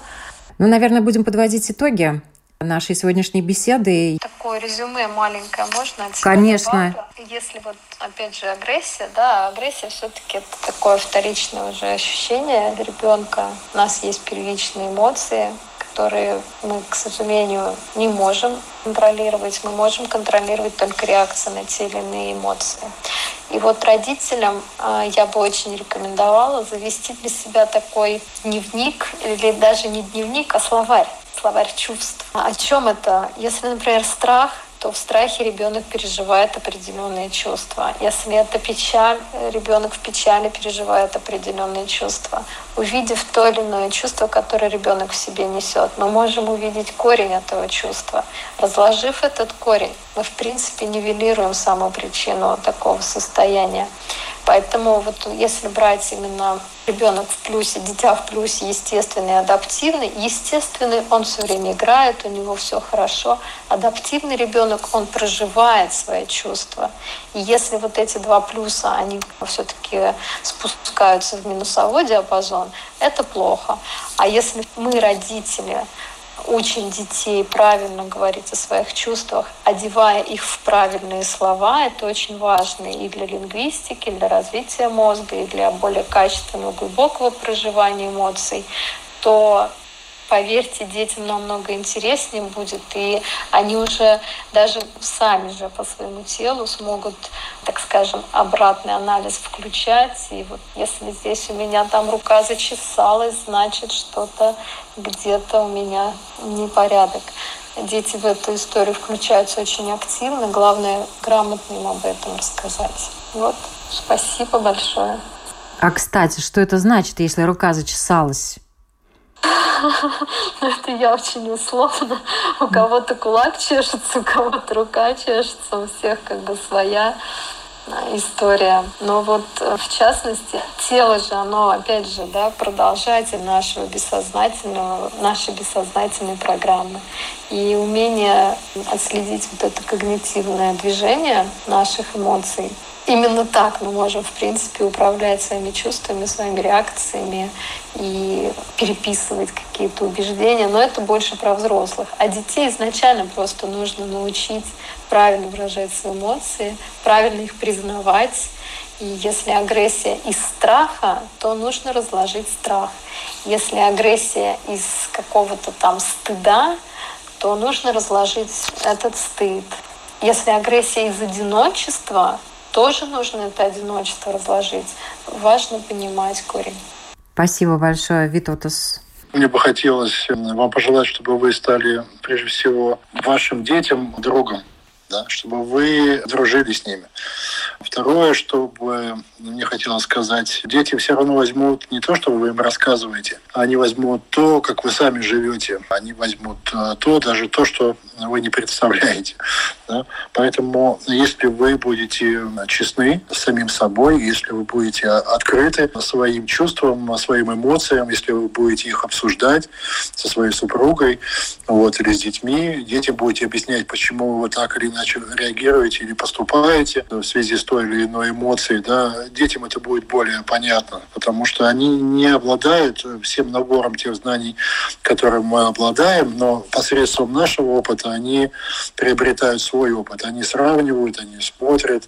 Ну, 0.60 0.68
наверное, 0.68 1.02
будем 1.02 1.26
подводить 1.26 1.70
итоги 1.70 2.22
нашей 2.62 2.96
сегодняшней 2.96 3.42
беседы. 3.42 4.18
Такое 4.22 4.60
резюме 4.60 5.08
маленькое 5.08 5.68
можно? 5.74 6.08
Конечно. 6.22 6.96
Если 7.18 7.60
вот, 7.60 7.76
опять 8.00 8.36
же, 8.36 8.48
агрессия, 8.48 9.10
да, 9.16 9.48
агрессия 9.48 9.90
все-таки 9.90 10.38
это 10.38 10.48
такое 10.66 10.98
вторичное 10.98 11.70
уже 11.72 11.86
ощущение 11.88 12.76
ребенка. 12.76 13.50
У 13.74 13.78
нас 13.78 14.04
есть 14.04 14.22
первичные 14.22 14.90
эмоции, 14.90 15.50
которые 15.80 16.42
мы, 16.64 16.82
к 16.90 16.96
сожалению, 16.96 17.76
не 17.96 18.08
можем 18.08 18.56
контролировать. 18.84 19.60
Мы 19.64 19.72
можем 19.72 20.08
контролировать 20.08 20.76
только 20.78 21.06
реакции 21.06 21.50
на 21.52 21.66
те 21.66 21.88
или 21.88 21.98
иные 21.98 22.34
эмоции. 22.34 22.84
И 23.52 23.60
вот 23.60 23.84
родителям 23.84 24.62
а, 24.80 25.04
я 25.04 25.26
бы 25.26 25.40
очень 25.40 25.76
рекомендовала 25.76 26.64
завести 26.64 27.14
для 27.14 27.30
себя 27.30 27.66
такой 27.66 28.22
дневник, 28.44 29.08
или 29.24 29.52
даже 29.52 29.88
не 29.88 30.02
дневник, 30.02 30.56
а 30.56 30.60
словарь 30.60 31.08
словарь 31.40 31.74
чувств. 31.76 32.26
О 32.34 32.54
чем 32.54 32.88
это? 32.88 33.30
Если, 33.38 33.68
например, 33.68 34.04
страх, 34.04 34.52
то 34.80 34.92
в 34.92 34.98
страхе 34.98 35.44
ребенок 35.44 35.84
переживает 35.86 36.56
определенные 36.58 37.30
чувства. 37.30 37.94
Если 38.02 38.36
это 38.36 38.60
печаль, 38.60 39.18
ребенок 39.52 39.94
в 39.94 40.00
печали 40.00 40.50
переживает 40.50 41.16
определенные 41.16 41.88
чувства. 41.88 42.44
Увидев 42.76 43.24
то 43.32 43.48
или 43.48 43.62
иное 43.62 43.90
чувство, 43.90 44.28
которое 44.28 44.68
ребенок 44.68 45.12
в 45.12 45.16
себе 45.16 45.46
несет, 45.46 45.90
мы 45.98 46.10
можем 46.10 46.50
увидеть 46.50 46.92
корень 46.92 47.34
этого 47.34 47.68
чувства. 47.68 48.24
Разложив 48.60 49.24
этот 49.24 49.54
корень, 49.54 49.96
мы 50.16 50.24
в 50.24 50.32
принципе 50.32 50.86
нивелируем 50.86 51.54
саму 51.54 51.90
причину 51.90 52.58
такого 52.64 53.02
состояния. 53.02 53.88
Поэтому 54.46 55.00
вот 55.00 55.28
если 55.34 55.68
брать 55.70 56.12
именно 56.14 56.60
ребенок 56.86 57.28
в 57.28 57.38
плюсе, 57.38 57.80
дитя 57.80 58.14
в 58.14 58.28
плюсе, 58.28 58.70
естественный, 58.70 59.40
адаптивный, 59.40 60.12
естественный, 60.18 61.02
он 61.10 61.24
все 61.24 61.42
время 61.42 61.72
играет, 61.72 62.24
у 62.26 62.30
него 62.30 62.56
все 62.56 62.80
хорошо. 62.80 63.40
Адаптивный 63.70 64.36
ребенок, 64.36 64.90
он 64.94 65.08
проживает 65.08 65.94
свои 65.94 66.28
чувства. 66.28 66.92
И 67.34 67.40
если 67.40 67.78
вот 67.78 67.98
эти 67.98 68.20
два 68.20 68.40
плюса, 68.40 68.94
они 68.94 69.20
все-таки 69.48 70.14
спускаются 70.44 71.38
в 71.38 71.48
минусовой 71.48 72.06
диапазон, 72.06 72.70
это 73.00 73.24
плохо. 73.24 73.80
А 74.18 74.28
если 74.28 74.64
мы, 74.76 75.00
родители, 75.00 75.86
учим 76.48 76.90
детей 76.90 77.44
правильно 77.44 78.04
говорить 78.04 78.52
о 78.52 78.56
своих 78.56 78.94
чувствах, 78.94 79.50
одевая 79.64 80.22
их 80.22 80.44
в 80.44 80.60
правильные 80.60 81.24
слова. 81.24 81.86
Это 81.86 82.06
очень 82.06 82.38
важно 82.38 82.88
и 82.88 83.10
для 83.10 83.26
лингвистики, 83.26 84.10
и 84.10 84.12
для 84.12 84.28
развития 84.28 84.90
мозга, 84.90 85.36
и 85.36 85.46
для 85.48 85.72
более 85.72 86.04
качественного, 86.04 86.72
глубокого 86.72 87.30
проживания 87.30 88.10
эмоций. 88.10 88.64
То 89.22 89.70
поверьте, 90.30 90.86
детям 90.86 91.28
намного 91.28 91.74
интереснее 91.74 92.44
будет, 92.44 92.82
и 92.94 93.22
они 93.52 93.78
уже 93.78 94.20
даже 94.54 94.80
сами 95.00 95.50
же 95.50 95.70
по 95.70 95.84
своему 95.84 96.24
телу 96.24 96.68
смогут, 96.68 97.16
так 97.64 97.80
скажем, 97.80 98.24
обратный 98.32 98.96
анализ 98.96 99.38
включать. 99.38 100.18
И 100.32 100.44
вот 100.50 100.60
если 100.76 101.12
здесь 101.12 101.50
у 101.50 101.54
меня 101.54 101.86
там 101.86 102.10
рука 102.10 102.44
зачесалась, 102.44 103.36
значит 103.46 103.92
что-то 103.92 104.56
где-то 104.98 105.64
у 105.64 105.68
меня 105.68 106.14
непорядок. 106.42 107.24
Дети 107.84 108.16
в 108.16 108.26
эту 108.26 108.56
историю 108.56 108.96
включаются 108.96 109.60
очень 109.60 109.92
активно. 109.92 110.48
Главное, 110.48 111.06
грамотно 111.22 111.74
им 111.74 111.88
об 111.88 112.06
этом 112.06 112.38
рассказать. 112.38 113.12
Вот, 113.34 113.56
спасибо 113.90 114.60
большое. 114.60 115.20
А, 115.82 115.92
кстати, 115.92 116.40
что 116.40 116.62
это 116.62 116.78
значит, 116.78 117.20
если 117.20 117.42
рука 117.42 117.74
зачесалась? 117.74 118.60
Это 120.62 120.92
я 120.92 121.14
очень 121.14 121.52
условно. 121.52 122.20
У 122.60 122.68
кого-то 122.68 123.16
кулак 123.16 123.58
чешется, 123.58 124.20
у 124.20 124.24
кого-то 124.24 124.74
рука 124.74 125.14
чешется, 125.14 125.78
у 125.78 125.88
всех 125.88 126.24
как 126.24 126.40
бы 126.40 126.56
своя 126.56 127.16
а, 127.88 128.16
история. 128.16 128.84
Но 129.00 129.22
вот 129.22 129.46
э, 129.60 129.78
в 129.78 129.88
частности, 129.90 130.60
тело 130.90 131.20
же, 131.20 131.34
оно 131.34 131.70
опять 131.70 132.08
же, 132.08 132.26
да, 132.28 132.50
продолжатель 132.52 133.42
нашего 133.44 133.86
бессознательного, 133.86 135.12
нашей 135.22 135.54
бессознательной 135.54 136.38
программы. 136.38 137.00
И 137.50 137.76
умение 137.76 138.58
отследить 138.92 139.48
вот 139.52 139.64
это 139.64 139.84
когнитивное 139.84 140.74
движение 140.74 141.48
наших 141.68 142.16
эмоций, 142.16 142.72
Именно 143.08 143.46
так 143.46 143.82
мы 143.82 143.92
можем, 143.92 144.24
в 144.24 144.32
принципе, 144.32 144.84
управлять 144.84 145.40
своими 145.40 145.70
чувствами, 145.70 146.26
своими 146.26 146.60
реакциями 146.60 147.52
и 147.94 148.52
переписывать 148.78 149.52
какие-то 149.52 150.06
убеждения. 150.06 150.68
Но 150.68 150.82
это 150.82 151.02
больше 151.02 151.38
про 151.38 151.54
взрослых. 151.54 152.08
А 152.18 152.28
детей 152.28 152.68
изначально 152.70 153.28
просто 153.28 153.68
нужно 153.68 154.08
научить 154.08 154.66
правильно 155.08 155.48
выражать 155.48 155.94
свои 155.94 156.14
эмоции, 156.14 156.76
правильно 157.04 157.42
их 157.42 157.54
признавать. 157.56 158.50
И 159.00 159.06
если 159.06 159.52
агрессия 159.52 160.18
из 160.26 160.38
страха, 160.38 161.20
то 161.38 161.54
нужно 161.54 161.94
разложить 161.94 162.48
страх. 162.50 162.90
Если 163.46 163.78
агрессия 163.78 164.58
из 164.68 165.10
какого-то 165.12 165.72
там 165.74 166.00
стыда, 166.00 166.76
то 167.38 167.56
нужно 167.56 167.94
разложить 167.94 168.50
этот 168.84 169.16
стыд. 169.16 169.66
Если 170.22 170.50
агрессия 170.50 171.10
из 171.10 171.22
одиночества, 171.22 172.40
тоже 172.76 173.06
нужно 173.06 173.44
это 173.44 173.64
одиночество 173.64 174.34
разложить. 174.34 174.88
Важно 175.28 175.80
понимать 175.80 176.42
корень. 176.42 176.76
Спасибо 177.34 177.78
большое, 177.78 178.28
Витотас. 178.28 179.02
Мне 179.32 179.48
бы 179.48 179.60
хотелось 179.60 180.28
вам 180.30 180.70
пожелать, 180.70 181.08
чтобы 181.08 181.38
вы 181.38 181.54
стали, 181.54 182.04
прежде 182.22 182.48
всего, 182.48 183.00
вашим 183.24 183.64
детям 183.64 184.14
другом 184.18 184.62
да, 185.10 185.26
чтобы 185.28 185.64
вы 185.64 186.24
дружили 186.28 186.72
с 186.72 186.86
ними. 186.86 187.04
Второе, 187.80 188.34
чтобы 188.34 189.16
мне 189.40 189.66
хотелось 189.66 190.04
сказать, 190.04 190.62
дети 190.66 190.96
все 190.96 191.16
равно 191.16 191.36
возьмут 191.36 191.88
не 191.92 192.00
то, 192.00 192.16
что 192.16 192.32
вы 192.32 192.50
им 192.50 192.60
рассказываете, 192.60 193.40
они 193.54 193.76
возьмут 193.76 194.24
то, 194.30 194.62
как 194.62 194.84
вы 194.84 194.92
сами 194.92 195.22
живете. 195.22 195.80
Они 195.90 196.14
возьмут 196.14 196.58
э, 196.74 196.96
то, 197.00 197.20
даже 197.20 197.48
то, 197.48 197.66
что 197.66 197.96
вы 198.20 198.42
не 198.42 198.50
представляете. 198.50 199.36
Да? 199.88 200.06
Поэтому, 200.34 201.00
если 201.08 201.48
вы 201.48 201.78
будете 201.78 202.42
честны 202.68 203.22
с 203.32 203.40
самим 203.40 203.70
собой, 203.70 204.22
если 204.22 204.52
вы 204.52 204.64
будете 204.64 205.08
открыты 205.10 205.90
своим 206.02 206.46
чувствам, 206.48 207.16
своим 207.18 207.54
эмоциям, 207.54 208.10
если 208.10 208.32
вы 208.32 208.48
будете 208.48 208.90
их 208.90 209.04
обсуждать 209.04 209.70
со 210.16 210.28
своей 210.28 210.52
супругой 210.52 211.20
вот, 211.68 212.00
или 212.00 212.14
с 212.14 212.22
детьми, 212.22 212.84
дети 212.88 213.12
будете 213.12 213.46
объяснять, 213.46 213.88
почему 213.88 214.40
вы 214.40 214.50
так 214.50 214.78
или 214.78 214.90
иначе 214.90 215.22
реагируете 215.36 216.04
или 216.04 216.14
поступаете 216.14 217.06
в 217.10 217.24
связи 217.24 217.56
с 217.56 217.64
той 217.64 217.84
или 217.84 218.06
иной 218.06 218.32
эмоцией, 218.32 218.82
да, 218.82 219.28
детям 219.30 219.66
это 219.66 219.80
будет 219.80 220.08
более 220.08 220.44
понятно, 220.44 221.02
потому 221.14 221.46
что 221.46 221.68
они 221.68 221.90
не 221.90 222.28
обладают 222.28 223.06
всем 223.22 223.52
набором 223.52 223.96
тех 223.96 224.16
знаний, 224.16 224.56
которым 225.02 225.46
мы 225.46 225.66
обладаем, 225.68 226.38
но 226.38 226.66
посредством 226.72 227.34
нашего 227.34 227.72
опыта 227.72 228.12
они 228.12 228.50
приобретают 228.96 229.62
свой 229.62 229.75
опыт, 229.76 230.24
они 230.24 230.44
сравнивают, 230.44 231.20
они 231.20 231.40
смотрят, 231.42 232.08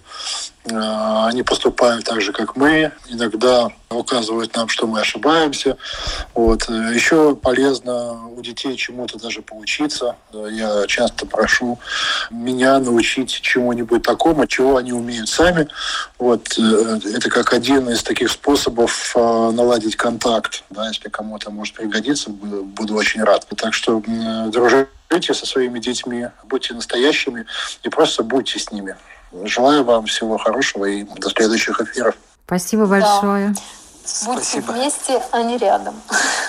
Э, 0.70 1.26
они 1.26 1.42
поступают 1.42 2.04
так 2.04 2.20
же, 2.20 2.32
как 2.32 2.56
мы. 2.56 2.92
Иногда 3.08 3.68
указывают 3.90 4.54
нам, 4.54 4.68
что 4.68 4.86
мы 4.86 5.00
ошибаемся. 5.00 5.76
Вот. 6.34 6.68
Еще 6.68 7.36
полезно 7.36 8.28
у 8.28 8.40
детей 8.42 8.76
чему-то 8.76 9.18
даже 9.18 9.42
поучиться. 9.42 10.16
Я 10.32 10.86
часто 10.86 11.26
прошу 11.26 11.78
меня 12.30 12.78
научить 12.78 13.30
чему-нибудь 13.30 14.02
такому, 14.02 14.46
чего 14.46 14.76
они 14.76 14.92
умеют 14.92 15.28
сами. 15.28 15.68
Вот. 16.18 16.58
Э, 16.58 17.00
это 17.14 17.30
как 17.30 17.52
один 17.52 17.88
из 17.90 18.02
таких 18.02 18.30
способов 18.30 19.12
э, 19.16 19.50
наладить 19.52 19.96
контакт. 19.96 20.64
Да, 20.70 20.88
если 20.88 21.08
кому-то 21.08 21.50
может 21.50 21.74
пригодиться, 21.74 22.30
буду 22.30 22.94
очень 22.94 23.22
рад. 23.22 23.46
Так 23.56 23.74
что 23.74 24.02
дружите 25.08 25.34
со 25.34 25.46
своими 25.46 25.78
детьми, 25.78 26.28
будьте 26.44 26.74
настоящими 26.74 27.46
и 27.82 27.88
просто 27.88 28.22
будьте 28.22 28.58
с 28.58 28.70
ними. 28.70 28.96
Желаю 29.44 29.84
вам 29.84 30.06
всего 30.06 30.38
хорошего 30.38 30.86
и 30.86 31.04
до 31.04 31.30
следующих 31.30 31.80
эфиров. 31.80 32.14
Спасибо 32.46 32.86
большое. 32.86 33.48
Да. 33.48 33.60
Будьте 34.24 34.42
Спасибо. 34.42 34.72
вместе, 34.72 35.22
а 35.32 35.42
не 35.42 35.58
рядом. 35.58 35.94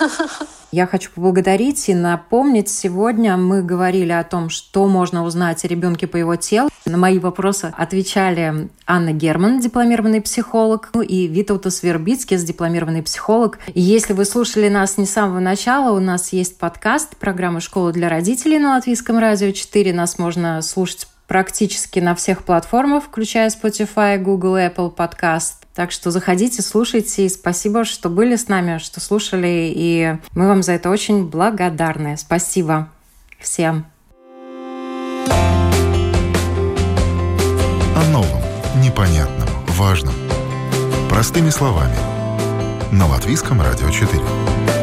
Я 0.72 0.86
хочу 0.86 1.10
поблагодарить 1.10 1.88
и 1.88 1.94
напомнить, 1.94 2.68
сегодня 2.68 3.36
мы 3.36 3.60
говорили 3.62 4.12
о 4.12 4.22
том, 4.22 4.50
что 4.50 4.86
можно 4.86 5.24
узнать 5.24 5.64
о 5.64 5.68
ребенке 5.68 6.06
по 6.06 6.16
его 6.16 6.36
телу. 6.36 6.68
На 6.84 6.96
мои 6.96 7.18
вопросы 7.18 7.72
отвечали 7.76 8.68
Анна 8.86 9.12
Герман, 9.12 9.58
дипломированный 9.58 10.20
психолог, 10.20 10.90
ну 10.94 11.02
и 11.02 11.26
Витаутас 11.26 11.82
Вербицкис, 11.82 12.44
дипломированный 12.44 13.02
психолог. 13.02 13.58
И 13.74 13.80
если 13.80 14.12
вы 14.12 14.24
слушали 14.24 14.68
нас 14.68 14.96
не 14.96 15.06
с 15.06 15.10
самого 15.10 15.40
начала, 15.40 15.92
у 15.96 16.00
нас 16.00 16.32
есть 16.32 16.56
подкаст 16.56 17.16
программы 17.16 17.60
«Школа 17.60 17.90
для 17.90 18.08
родителей» 18.08 18.60
на 18.60 18.76
Латвийском 18.76 19.18
радио 19.18 19.50
4. 19.50 19.92
Нас 19.92 20.18
можно 20.18 20.62
слушать 20.62 21.08
практически 21.26 21.98
на 21.98 22.14
всех 22.14 22.44
платформах, 22.44 23.04
включая 23.04 23.50
Spotify, 23.50 24.18
Google, 24.18 24.56
Apple 24.56 24.94
Podcast. 24.94 25.59
Так 25.80 25.92
что 25.92 26.10
заходите, 26.10 26.60
слушайте. 26.60 27.24
И 27.24 27.30
спасибо, 27.30 27.86
что 27.86 28.10
были 28.10 28.36
с 28.36 28.48
нами, 28.48 28.76
что 28.76 29.00
слушали. 29.00 29.72
И 29.74 30.14
мы 30.34 30.46
вам 30.46 30.62
за 30.62 30.72
это 30.72 30.90
очень 30.90 31.24
благодарны. 31.24 32.18
Спасибо 32.18 32.90
всем. 33.38 33.86
О 37.96 38.04
новом, 38.12 38.42
непонятном, 38.82 39.48
важном. 39.68 40.12
Простыми 41.08 41.48
словами. 41.48 41.96
На 42.92 43.06
Латвийском 43.06 43.62
радио 43.62 43.88
4. 43.88 44.79